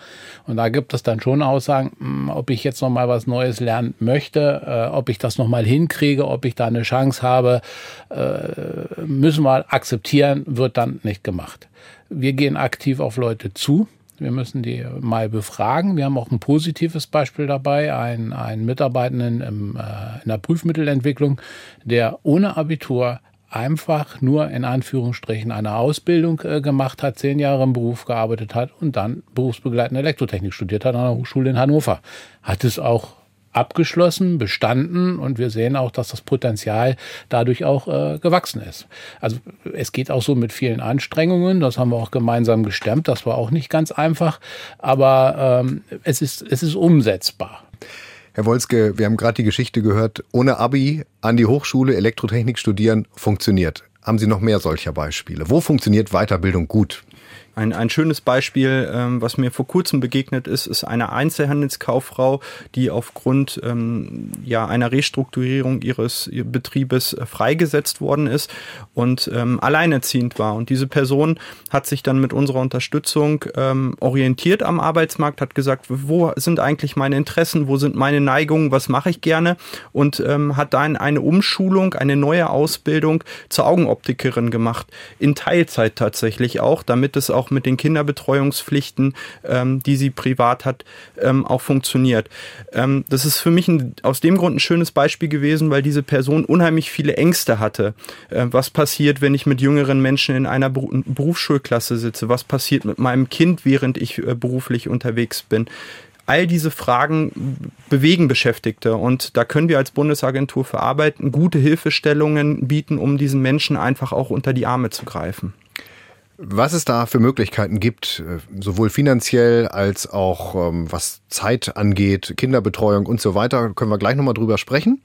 Und 0.47 0.57
da 0.57 0.69
gibt 0.69 0.93
es 0.93 1.03
dann 1.03 1.21
schon 1.21 1.41
Aussagen, 1.41 1.91
hm, 1.99 2.29
ob 2.29 2.49
ich 2.49 2.63
jetzt 2.63 2.81
noch 2.81 2.89
mal 2.89 3.07
was 3.07 3.27
Neues 3.27 3.59
lernen 3.59 3.93
möchte, 3.99 4.61
äh, 4.65 4.95
ob 4.95 5.09
ich 5.09 5.17
das 5.17 5.37
noch 5.37 5.47
mal 5.47 5.65
hinkriege, 5.65 6.27
ob 6.27 6.45
ich 6.45 6.55
da 6.55 6.67
eine 6.67 6.81
Chance 6.83 7.21
habe, 7.21 7.61
äh, 8.09 9.01
müssen 9.05 9.43
wir 9.43 9.65
akzeptieren, 9.73 10.43
wird 10.45 10.77
dann 10.77 10.99
nicht 11.03 11.23
gemacht. 11.23 11.67
Wir 12.09 12.33
gehen 12.33 12.57
aktiv 12.57 12.99
auf 12.99 13.17
Leute 13.17 13.53
zu 13.53 13.87
wir 14.19 14.31
müssen 14.31 14.61
die 14.61 14.85
mal 14.99 15.29
befragen. 15.29 15.97
Wir 15.97 16.05
haben 16.05 16.17
auch 16.17 16.31
ein 16.31 16.39
positives 16.39 17.07
Beispiel 17.07 17.47
dabei, 17.47 17.93
einen, 17.95 18.33
einen 18.33 18.65
Mitarbeitenden 18.65 19.41
im, 19.41 19.75
äh, 19.75 20.21
in 20.23 20.29
der 20.29 20.37
Prüfmittelentwicklung, 20.37 21.39
der 21.83 22.19
ohne 22.23 22.57
Abitur 22.57 23.19
einfach 23.49 24.21
nur 24.21 24.49
in 24.49 24.63
Anführungsstrichen 24.63 25.51
eine 25.51 25.75
Ausbildung 25.75 26.41
äh, 26.43 26.61
gemacht 26.61 27.01
hat, 27.01 27.17
zehn 27.17 27.39
Jahre 27.39 27.63
im 27.63 27.73
Beruf 27.73 28.05
gearbeitet 28.05 28.55
hat 28.55 28.71
und 28.79 28.95
dann 28.95 29.23
berufsbegleitende 29.33 30.01
Elektrotechnik 30.01 30.53
studiert 30.53 30.85
hat 30.85 30.95
an 30.95 31.01
der 31.01 31.15
Hochschule 31.15 31.49
in 31.49 31.57
Hannover. 31.57 32.01
Hat 32.43 32.63
es 32.63 32.77
auch 32.77 33.18
abgeschlossen, 33.51 34.37
bestanden 34.37 35.19
und 35.19 35.37
wir 35.37 35.49
sehen 35.49 35.75
auch, 35.75 35.91
dass 35.91 36.09
das 36.09 36.21
Potenzial 36.21 36.95
dadurch 37.29 37.65
auch 37.65 37.87
äh, 37.87 38.19
gewachsen 38.19 38.61
ist. 38.61 38.87
Also 39.21 39.37
es 39.73 39.91
geht 39.91 40.11
auch 40.11 40.21
so 40.21 40.35
mit 40.35 40.53
vielen 40.53 40.79
Anstrengungen, 40.79 41.59
das 41.59 41.77
haben 41.77 41.91
wir 41.91 41.97
auch 41.97 42.11
gemeinsam 42.11 42.63
gestemmt, 42.63 43.07
das 43.07 43.25
war 43.25 43.37
auch 43.37 43.51
nicht 43.51 43.69
ganz 43.69 43.91
einfach, 43.91 44.39
aber 44.77 45.63
ähm, 45.65 45.81
es, 46.03 46.21
ist, 46.21 46.41
es 46.41 46.63
ist 46.63 46.75
umsetzbar. 46.75 47.63
Herr 48.33 48.45
Wolzke, 48.45 48.97
wir 48.97 49.05
haben 49.05 49.17
gerade 49.17 49.33
die 49.33 49.43
Geschichte 49.43 49.81
gehört, 49.81 50.23
ohne 50.31 50.57
Abi 50.57 51.03
an 51.21 51.35
die 51.35 51.45
Hochschule 51.45 51.95
Elektrotechnik 51.95 52.59
studieren 52.59 53.07
funktioniert. 53.13 53.83
Haben 54.03 54.17
Sie 54.17 54.27
noch 54.27 54.39
mehr 54.39 54.59
solcher 54.59 54.93
Beispiele? 54.93 55.49
Wo 55.49 55.59
funktioniert 55.59 56.11
Weiterbildung 56.11 56.67
gut? 56.67 57.03
Ein, 57.55 57.73
ein 57.73 57.89
schönes 57.89 58.21
Beispiel, 58.21 58.89
ähm, 58.93 59.21
was 59.21 59.37
mir 59.37 59.51
vor 59.51 59.67
kurzem 59.67 59.99
begegnet 59.99 60.47
ist, 60.47 60.67
ist 60.67 60.83
eine 60.83 61.11
Einzelhandelskauffrau, 61.11 62.41
die 62.75 62.89
aufgrund 62.89 63.59
ähm, 63.63 64.31
ja, 64.43 64.65
einer 64.65 64.91
Restrukturierung 64.91 65.81
ihres 65.81 66.29
Betriebes 66.31 67.13
äh, 67.13 67.25
freigesetzt 67.25 68.01
worden 68.01 68.27
ist 68.27 68.51
und 68.93 69.29
ähm, 69.33 69.59
alleinerziehend 69.59 70.39
war. 70.39 70.55
Und 70.55 70.69
diese 70.69 70.87
Person 70.87 71.39
hat 71.69 71.85
sich 71.85 72.03
dann 72.03 72.19
mit 72.19 72.33
unserer 72.33 72.59
Unterstützung 72.59 73.45
ähm, 73.55 73.95
orientiert 73.99 74.63
am 74.63 74.79
Arbeitsmarkt, 74.79 75.41
hat 75.41 75.55
gesagt, 75.55 75.85
wo 75.89 76.31
sind 76.35 76.59
eigentlich 76.59 76.95
meine 76.95 77.17
Interessen, 77.17 77.67
wo 77.67 77.77
sind 77.77 77.95
meine 77.95 78.21
Neigungen, 78.21 78.71
was 78.71 78.89
mache 78.89 79.09
ich 79.09 79.21
gerne 79.21 79.57
und 79.91 80.23
ähm, 80.25 80.57
hat 80.57 80.73
dann 80.73 80.97
eine 80.97 81.21
Umschulung, 81.21 81.93
eine 81.93 82.15
neue 82.15 82.49
Ausbildung 82.49 83.23
zur 83.49 83.67
Augenoptikerin 83.67 84.51
gemacht, 84.51 84.87
in 85.19 85.35
Teilzeit 85.35 85.95
tatsächlich 85.95 86.59
auch, 86.59 86.83
damit 86.83 87.15
es 87.15 87.29
auch 87.29 87.48
mit 87.51 87.65
den 87.65 87.77
Kinderbetreuungspflichten, 87.77 89.15
ähm, 89.43 89.81
die 89.83 89.95
sie 89.95 90.09
privat 90.09 90.65
hat, 90.65 90.85
ähm, 91.21 91.45
auch 91.45 91.61
funktioniert. 91.61 92.29
Ähm, 92.73 93.05
das 93.09 93.25
ist 93.25 93.37
für 93.37 93.51
mich 93.51 93.67
ein, 93.67 93.93
aus 94.03 94.19
dem 94.19 94.37
Grund 94.37 94.57
ein 94.57 94.59
schönes 94.59 94.91
Beispiel 94.91 95.29
gewesen, 95.29 95.69
weil 95.69 95.81
diese 95.81 96.03
Person 96.03 96.45
unheimlich 96.45 96.91
viele 96.91 97.17
Ängste 97.17 97.59
hatte. 97.59 97.93
Äh, 98.29 98.47
was 98.51 98.69
passiert, 98.69 99.21
wenn 99.21 99.33
ich 99.33 99.45
mit 99.45 99.61
jüngeren 99.61 100.01
Menschen 100.01 100.35
in 100.35 100.45
einer 100.45 100.69
Berufsschulklasse 100.69 101.97
sitze? 101.97 102.29
Was 102.29 102.43
passiert 102.43 102.85
mit 102.85 102.99
meinem 102.99 103.29
Kind, 103.29 103.65
während 103.65 103.97
ich 103.97 104.17
äh, 104.17 104.35
beruflich 104.35 104.87
unterwegs 104.87 105.43
bin? 105.43 105.67
all 106.29 106.45
diese 106.45 106.69
Fragen 106.69 107.71
bewegen 107.89 108.27
Beschäftigte. 108.27 108.95
Und 108.95 109.35
da 109.35 109.45
können 109.45 109.67
wir 109.67 109.79
als 109.79 109.89
Bundesagentur 109.89 110.63
für 110.63 110.79
Arbeit 110.79 111.15
gute 111.31 111.57
Hilfestellungen 111.57 112.67
bieten, 112.67 112.99
um 112.99 113.17
diesen 113.17 113.41
Menschen 113.41 113.75
einfach 113.75 114.11
auch 114.13 114.29
unter 114.29 114.53
die 114.53 114.67
Arme 114.67 114.91
zu 114.91 115.05
greifen. 115.05 115.53
Was 116.41 116.71
es 116.71 116.85
da 116.85 117.05
für 117.05 117.19
Möglichkeiten 117.19 117.81
gibt, 117.81 118.23
äh, 118.25 118.37
sowohl 118.63 118.89
finanziell 118.89 119.67
als 119.67 120.09
auch 120.09 120.55
ähm, 120.55 120.89
was 120.89 121.19
Zeit 121.27 121.75
angeht, 121.75 122.33
Kinderbetreuung 122.37 123.07
und 123.07 123.19
so 123.19 123.35
weiter, 123.35 123.73
können 123.75 123.91
wir 123.91 123.97
gleich 123.97 124.15
nochmal 124.15 124.33
drüber 124.35 124.57
sprechen. 124.57 125.01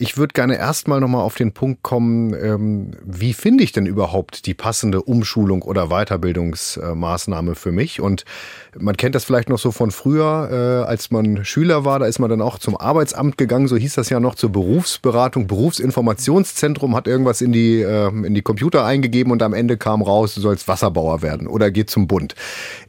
Ich 0.00 0.16
würde 0.16 0.32
gerne 0.32 0.56
erstmal 0.56 1.00
nochmal 1.00 1.22
auf 1.22 1.34
den 1.34 1.50
Punkt 1.50 1.82
kommen, 1.82 2.32
ähm, 2.32 2.92
wie 3.04 3.34
finde 3.34 3.64
ich 3.64 3.72
denn 3.72 3.84
überhaupt 3.84 4.46
die 4.46 4.54
passende 4.54 5.02
Umschulung 5.02 5.62
oder 5.62 5.88
Weiterbildungsmaßnahme 5.88 7.56
für 7.56 7.72
mich? 7.72 8.00
Und 8.00 8.24
man 8.78 8.96
kennt 8.96 9.16
das 9.16 9.24
vielleicht 9.24 9.48
noch 9.48 9.58
so 9.58 9.72
von 9.72 9.90
früher, 9.90 10.84
äh, 10.84 10.88
als 10.88 11.10
man 11.10 11.44
Schüler 11.44 11.84
war, 11.84 11.98
da 11.98 12.06
ist 12.06 12.20
man 12.20 12.30
dann 12.30 12.42
auch 12.42 12.58
zum 12.58 12.76
Arbeitsamt 12.76 13.38
gegangen, 13.38 13.66
so 13.66 13.76
hieß 13.76 13.94
das 13.94 14.08
ja 14.08 14.20
noch, 14.20 14.36
zur 14.36 14.52
Berufsberatung, 14.52 15.48
Berufsinformationszentrum, 15.48 16.94
hat 16.94 17.08
irgendwas 17.08 17.40
in 17.40 17.50
die, 17.50 17.82
äh, 17.82 18.06
in 18.08 18.34
die 18.34 18.42
Computer 18.42 18.84
eingegeben 18.84 19.32
und 19.32 19.42
am 19.42 19.52
Ende 19.52 19.78
kam 19.78 20.02
raus, 20.02 20.32
du 20.32 20.40
sollst 20.40 20.68
Wasserbauer 20.68 21.22
werden 21.22 21.48
oder 21.48 21.72
geht 21.72 21.90
zum 21.90 22.06
Bund. 22.06 22.36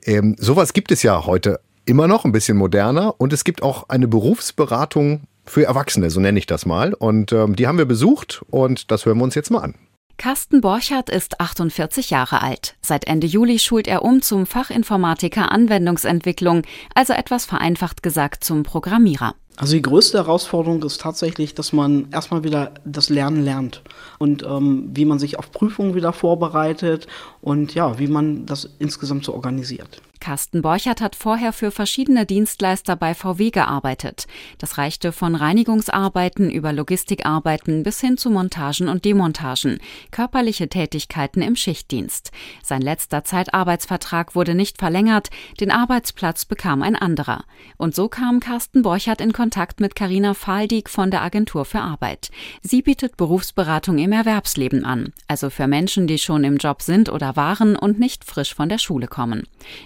Ähm, 0.06 0.36
sowas 0.38 0.74
gibt 0.74 0.92
es 0.92 1.02
ja 1.02 1.26
heute 1.26 1.60
immer 1.86 2.08
noch, 2.08 2.24
ein 2.24 2.32
bisschen 2.32 2.56
moderner 2.56 3.16
und 3.18 3.34
es 3.34 3.44
gibt 3.44 3.64
auch 3.64 3.90
eine 3.90 4.08
Berufsberatung 4.08 5.22
für 5.50 5.66
Erwachsene, 5.66 6.10
so 6.10 6.20
nenne 6.20 6.40
ich 6.40 6.46
das 6.46 6.66
mal. 6.66 6.94
Und 6.94 7.32
ähm, 7.32 7.56
die 7.56 7.68
haben 7.68 7.78
wir 7.78 7.86
besucht 7.86 8.42
und 8.50 8.92
das 8.92 9.06
hören 9.06 9.18
wir 9.18 9.24
uns 9.24 9.36
jetzt 9.36 9.52
mal 9.52 9.60
an. 9.60 9.76
Carsten 10.18 10.60
Borchardt 10.60 11.10
ist 11.10 11.40
48 11.40 12.10
Jahre 12.10 12.42
alt. 12.42 12.76
Seit 12.82 13.08
Ende 13.08 13.26
Juli 13.26 13.58
schult 13.58 13.88
er 13.88 14.04
um 14.04 14.22
zum 14.22 14.46
Fachinformatiker 14.46 15.50
Anwendungsentwicklung, 15.50 16.64
also 16.94 17.14
etwas 17.14 17.46
vereinfacht 17.46 18.04
gesagt 18.04 18.44
zum 18.44 18.64
Programmierer. 18.64 19.36
Also 19.56 19.76
die 19.76 19.82
größte 19.82 20.18
Herausforderung 20.18 20.84
ist 20.84 21.00
tatsächlich, 21.00 21.56
dass 21.56 21.72
man 21.72 22.10
erstmal 22.12 22.44
wieder 22.44 22.74
das 22.86 23.10
Lernen 23.10 23.44
lernt 23.44 23.82
und 24.18 24.44
ähm, 24.44 24.90
wie 24.94 25.06
man 25.06 25.20
sich 25.20 25.40
auf 25.40 25.52
Prüfungen 25.52 25.96
wieder 25.96 26.12
vorbereitet 26.12 27.08
und 27.42 27.74
ja, 27.74 27.98
wie 27.98 28.08
man 28.08 28.46
das 28.46 28.70
insgesamt 28.80 29.24
so 29.24 29.34
organisiert. 29.34 30.02
Carsten 30.20 30.62
Borchert 30.62 31.02
hat 31.02 31.16
vorher 31.16 31.54
für 31.54 31.72
verschiedene 31.72 32.26
Dienstleister 32.26 32.96
bei 32.96 33.14
VW 33.14 33.52
gearbeitet. 33.52 34.28
Das 34.58 34.78
reichte 34.78 35.12
von 35.12 35.36
Reinigungsarbeiten 35.36 36.52
über 36.52 36.74
Logistikarbeiten 36.74 37.84
bis 37.84 38.02
hin 38.02 38.18
zu 38.18 38.30
Montagen 38.30 38.90
und 38.90 39.06
Demontagen, 39.06 39.80
körperliche 40.12 40.68
Tätigkeiten 40.68 41.42
im 41.42 41.56
Schichtdienst. 41.56 42.32
Sein 42.64 42.82
letzter 42.82 43.24
Zeitarbeitsvertrag 43.24 44.36
wurde 44.36 44.56
nicht 44.56 44.78
verlängert, 44.78 45.30
den 45.60 45.72
Arbeitsplatz 45.72 46.46
bekam 46.46 46.82
ein 46.82 46.96
anderer. 46.96 47.44
Und 47.78 47.96
so 47.96 48.10
kam 48.10 48.40
Carsten 48.40 48.82
Borchert 48.82 49.22
in 49.22 49.34
Kontakt 49.34 49.80
mit 49.80 49.96
Karina 49.96 50.34
Faldig 50.34 50.90
von 50.90 51.12
der 51.12 51.22
Agentur 51.22 51.66
für 51.66 51.80
Arbeit. 51.80 52.30
Sie 52.62 52.82
bietet 52.82 53.18
Berufsberatung 53.18 53.98
im 53.98 54.12
Erwerbsleben 54.12 54.86
an, 54.86 55.14
also 55.28 55.50
für 55.50 55.68
Menschen, 55.68 56.08
die 56.08 56.18
schon 56.18 56.44
im 56.44 56.58
Job 56.58 56.82
sind 56.82 57.10
oder 57.10 57.36
waren 57.36 57.76
und 57.76 58.00
nicht 58.00 58.26
frisch 58.26 58.54
von 58.54 58.70
der 58.70 58.78
Schule 58.78 59.08
kommen. 59.08 59.44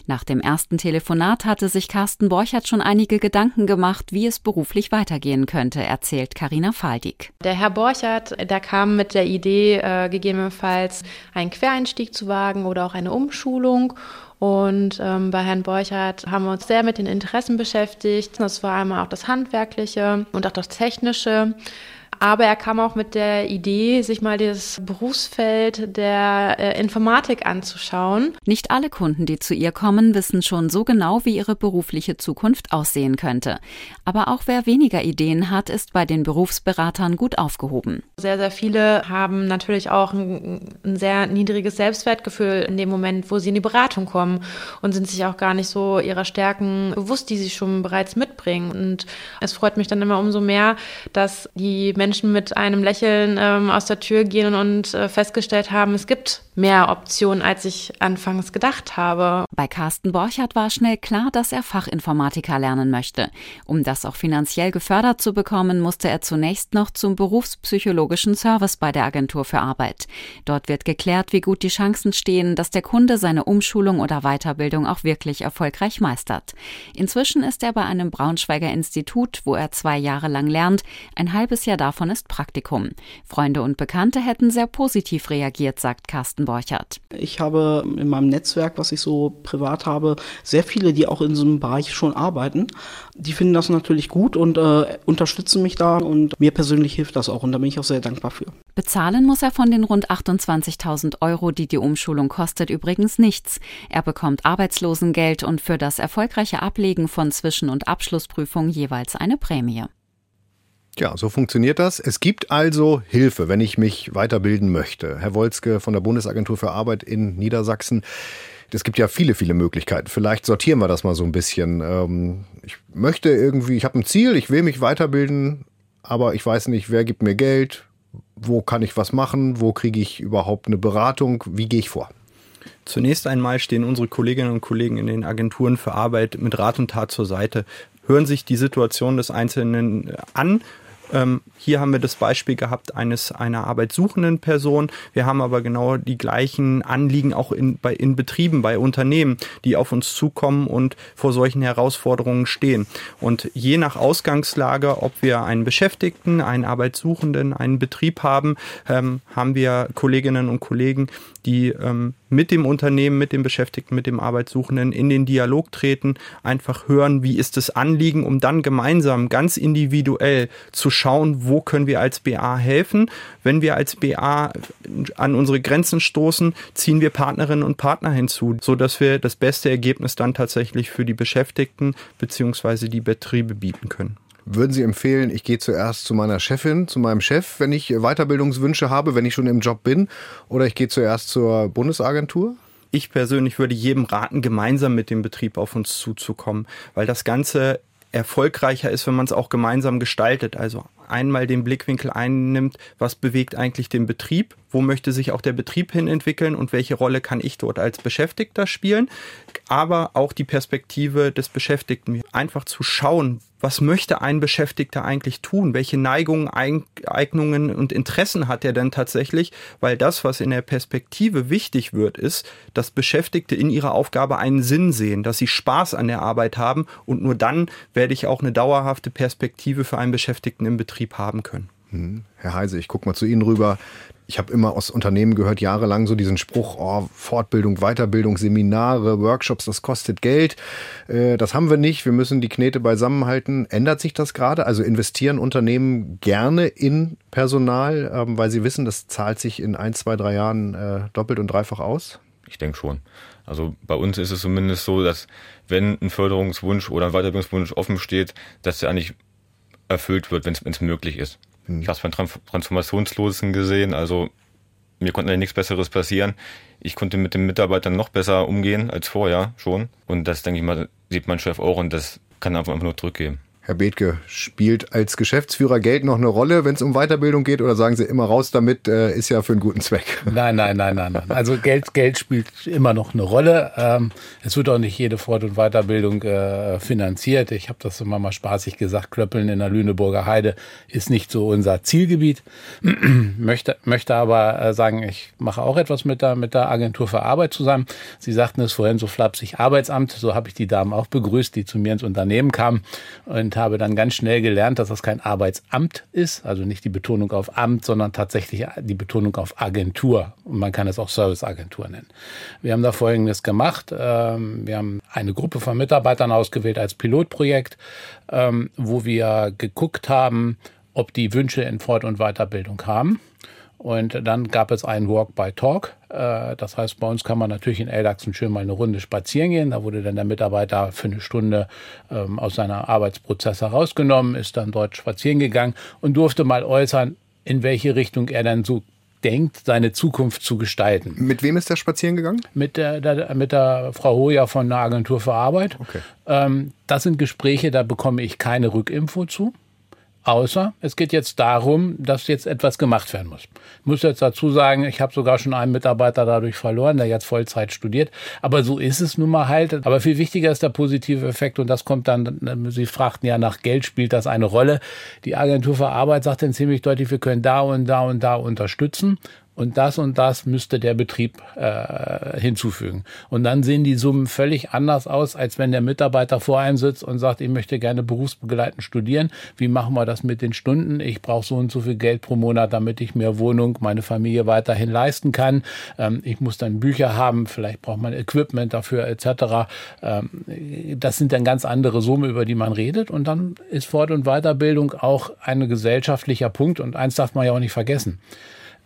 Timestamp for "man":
199.16-199.26, 310.58-310.72, 327.38-327.50, 388.02-388.14, 392.56-392.74, 397.36-397.46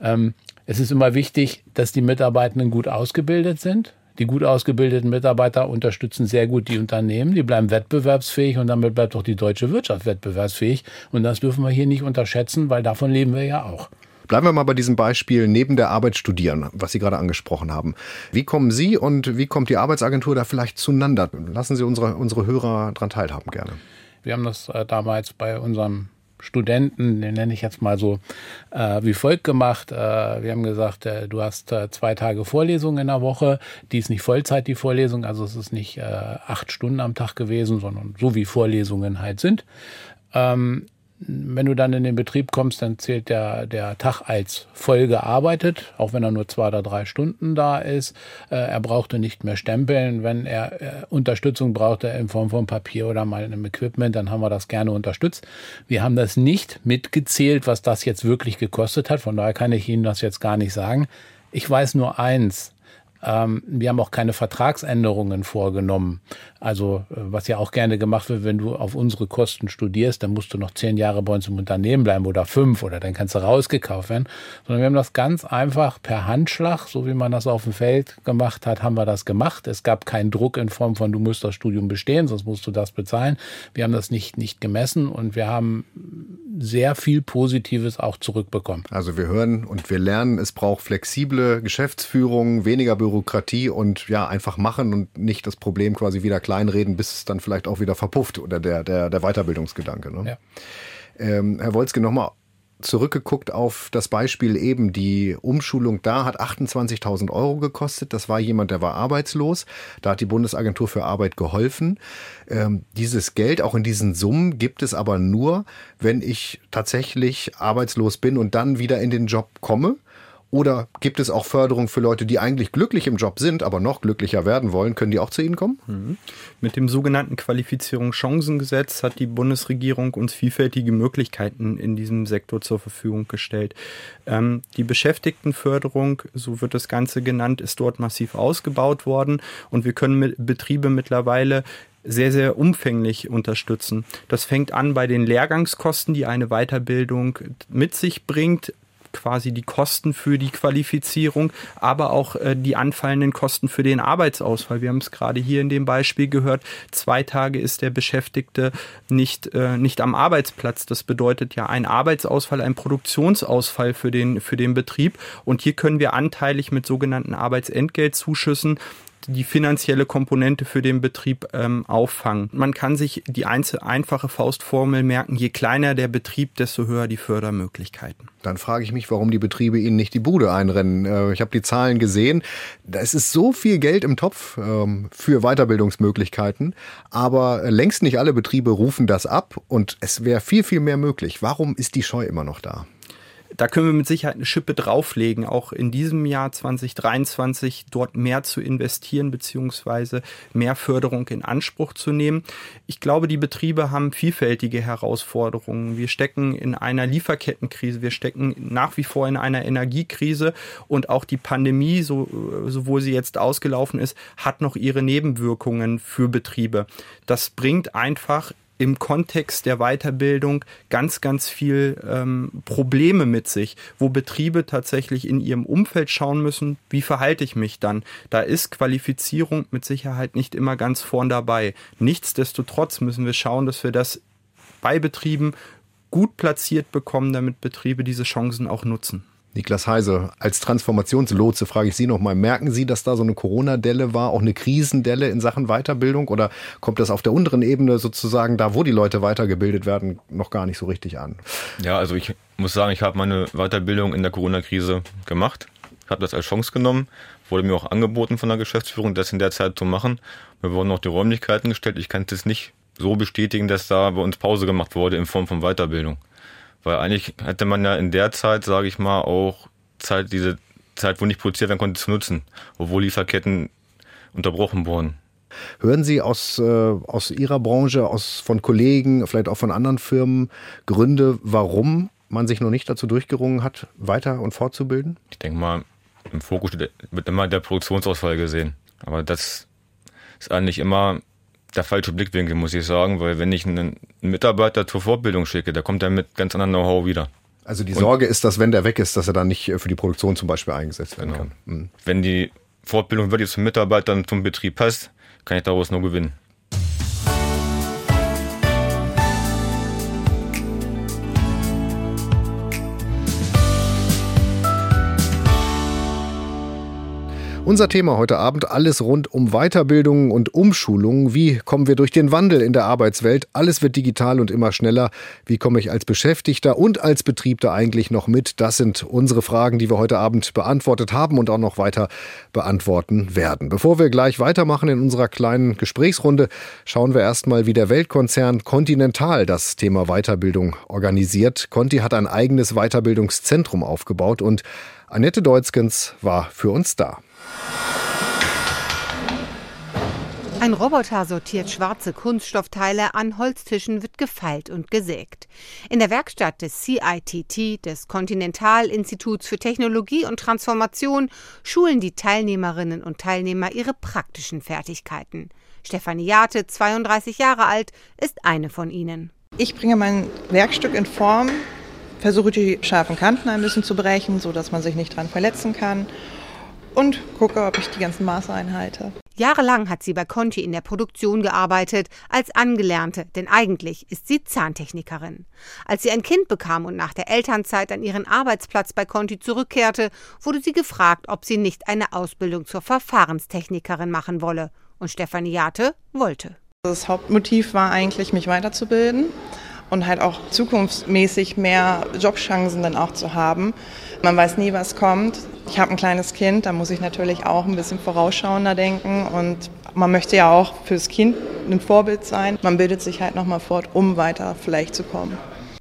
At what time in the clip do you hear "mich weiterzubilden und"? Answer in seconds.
398.33-400.08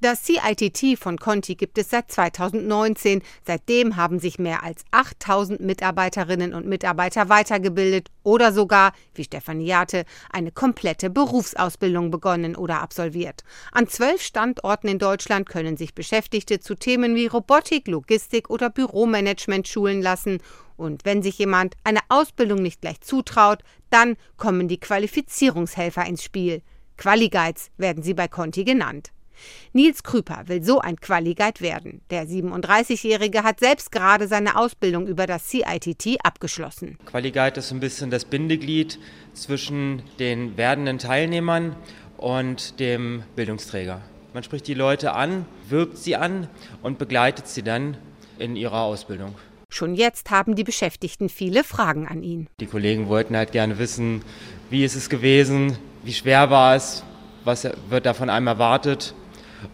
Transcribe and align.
Das 0.07 0.23
CITT 0.23 0.97
von 0.97 1.17
Conti 1.17 1.55
gibt 1.55 1.77
es 1.77 1.89
seit 1.89 2.09
2019. 2.09 3.21
Seitdem 3.45 3.97
haben 3.97 4.19
sich 4.19 4.39
mehr 4.39 4.63
als 4.63 4.85
8000 4.91 5.59
Mitarbeiterinnen 5.59 6.53
und 6.53 6.65
Mitarbeiter 6.65 7.27
weitergebildet 7.27 8.07
oder 8.23 8.53
sogar, 8.53 8.93
wie 9.15 9.25
Stefanie 9.25 9.65
Jate, 9.65 10.05
eine 10.29 10.53
komplette 10.53 11.09
Berufsausbildung 11.09 12.09
begonnen 12.09 12.55
oder 12.55 12.81
absolviert. 12.81 13.43
An 13.73 13.89
zwölf 13.89 14.21
Standorten 14.21 14.87
in 14.87 14.97
Deutschland 14.97 15.49
können 15.49 15.75
sich 15.75 15.93
Beschäftigte 15.93 16.61
zu 16.61 16.75
Themen 16.75 17.13
wie 17.15 17.27
Robotik, 17.27 17.89
Logistik 17.89 18.49
oder 18.49 18.69
Büromanagement 18.69 19.67
schulen 19.67 20.01
lassen. 20.01 20.37
Und 20.77 21.03
wenn 21.03 21.21
sich 21.21 21.37
jemand 21.37 21.75
eine 21.83 21.99
Ausbildung 22.07 22.61
nicht 22.61 22.79
gleich 22.79 23.01
zutraut, 23.01 23.59
dann 23.89 24.15
kommen 24.37 24.69
die 24.69 24.79
Qualifizierungshelfer 24.79 26.05
ins 26.05 26.23
Spiel. 26.23 26.61
Quali-Guides 26.95 27.71
werden 27.75 28.03
sie 28.03 28.13
bei 28.13 28.29
Conti 28.29 28.63
genannt. 28.63 29.11
Nils 29.73 30.03
Krüper 30.03 30.43
will 30.47 30.63
so 30.63 30.79
ein 30.79 30.97
Quali-Guide 30.97 31.61
werden. 31.61 32.01
Der 32.09 32.27
37-Jährige 32.27 33.43
hat 33.43 33.59
selbst 33.59 33.91
gerade 33.91 34.27
seine 34.27 34.57
Ausbildung 34.57 35.07
über 35.07 35.27
das 35.27 35.47
CITT 35.47 36.17
abgeschlossen. 36.23 36.97
Quali-Guide 37.05 37.59
ist 37.59 37.71
ein 37.71 37.79
bisschen 37.79 38.09
das 38.09 38.25
Bindeglied 38.25 38.99
zwischen 39.33 40.03
den 40.19 40.57
werdenden 40.57 40.99
Teilnehmern 40.99 41.75
und 42.17 42.79
dem 42.79 43.23
Bildungsträger. 43.35 44.01
Man 44.33 44.43
spricht 44.43 44.67
die 44.67 44.73
Leute 44.73 45.13
an, 45.13 45.45
wirbt 45.69 45.97
sie 45.97 46.15
an 46.15 46.47
und 46.81 46.97
begleitet 46.97 47.47
sie 47.47 47.63
dann 47.63 47.97
in 48.37 48.55
ihrer 48.55 48.81
Ausbildung. 48.81 49.35
Schon 49.69 49.95
jetzt 49.95 50.31
haben 50.31 50.55
die 50.55 50.63
Beschäftigten 50.63 51.27
viele 51.27 51.63
Fragen 51.63 52.07
an 52.07 52.23
ihn. 52.23 52.47
Die 52.59 52.67
Kollegen 52.67 53.09
wollten 53.09 53.35
halt 53.35 53.51
gerne 53.51 53.79
wissen, 53.79 54.21
wie 54.69 54.83
ist 54.85 54.95
es 54.95 55.09
gewesen, 55.09 55.77
wie 56.03 56.13
schwer 56.13 56.49
war 56.49 56.75
es, 56.75 57.03
was 57.43 57.67
wird 57.89 58.05
da 58.05 58.13
von 58.13 58.29
einem 58.29 58.47
erwartet 58.47 59.13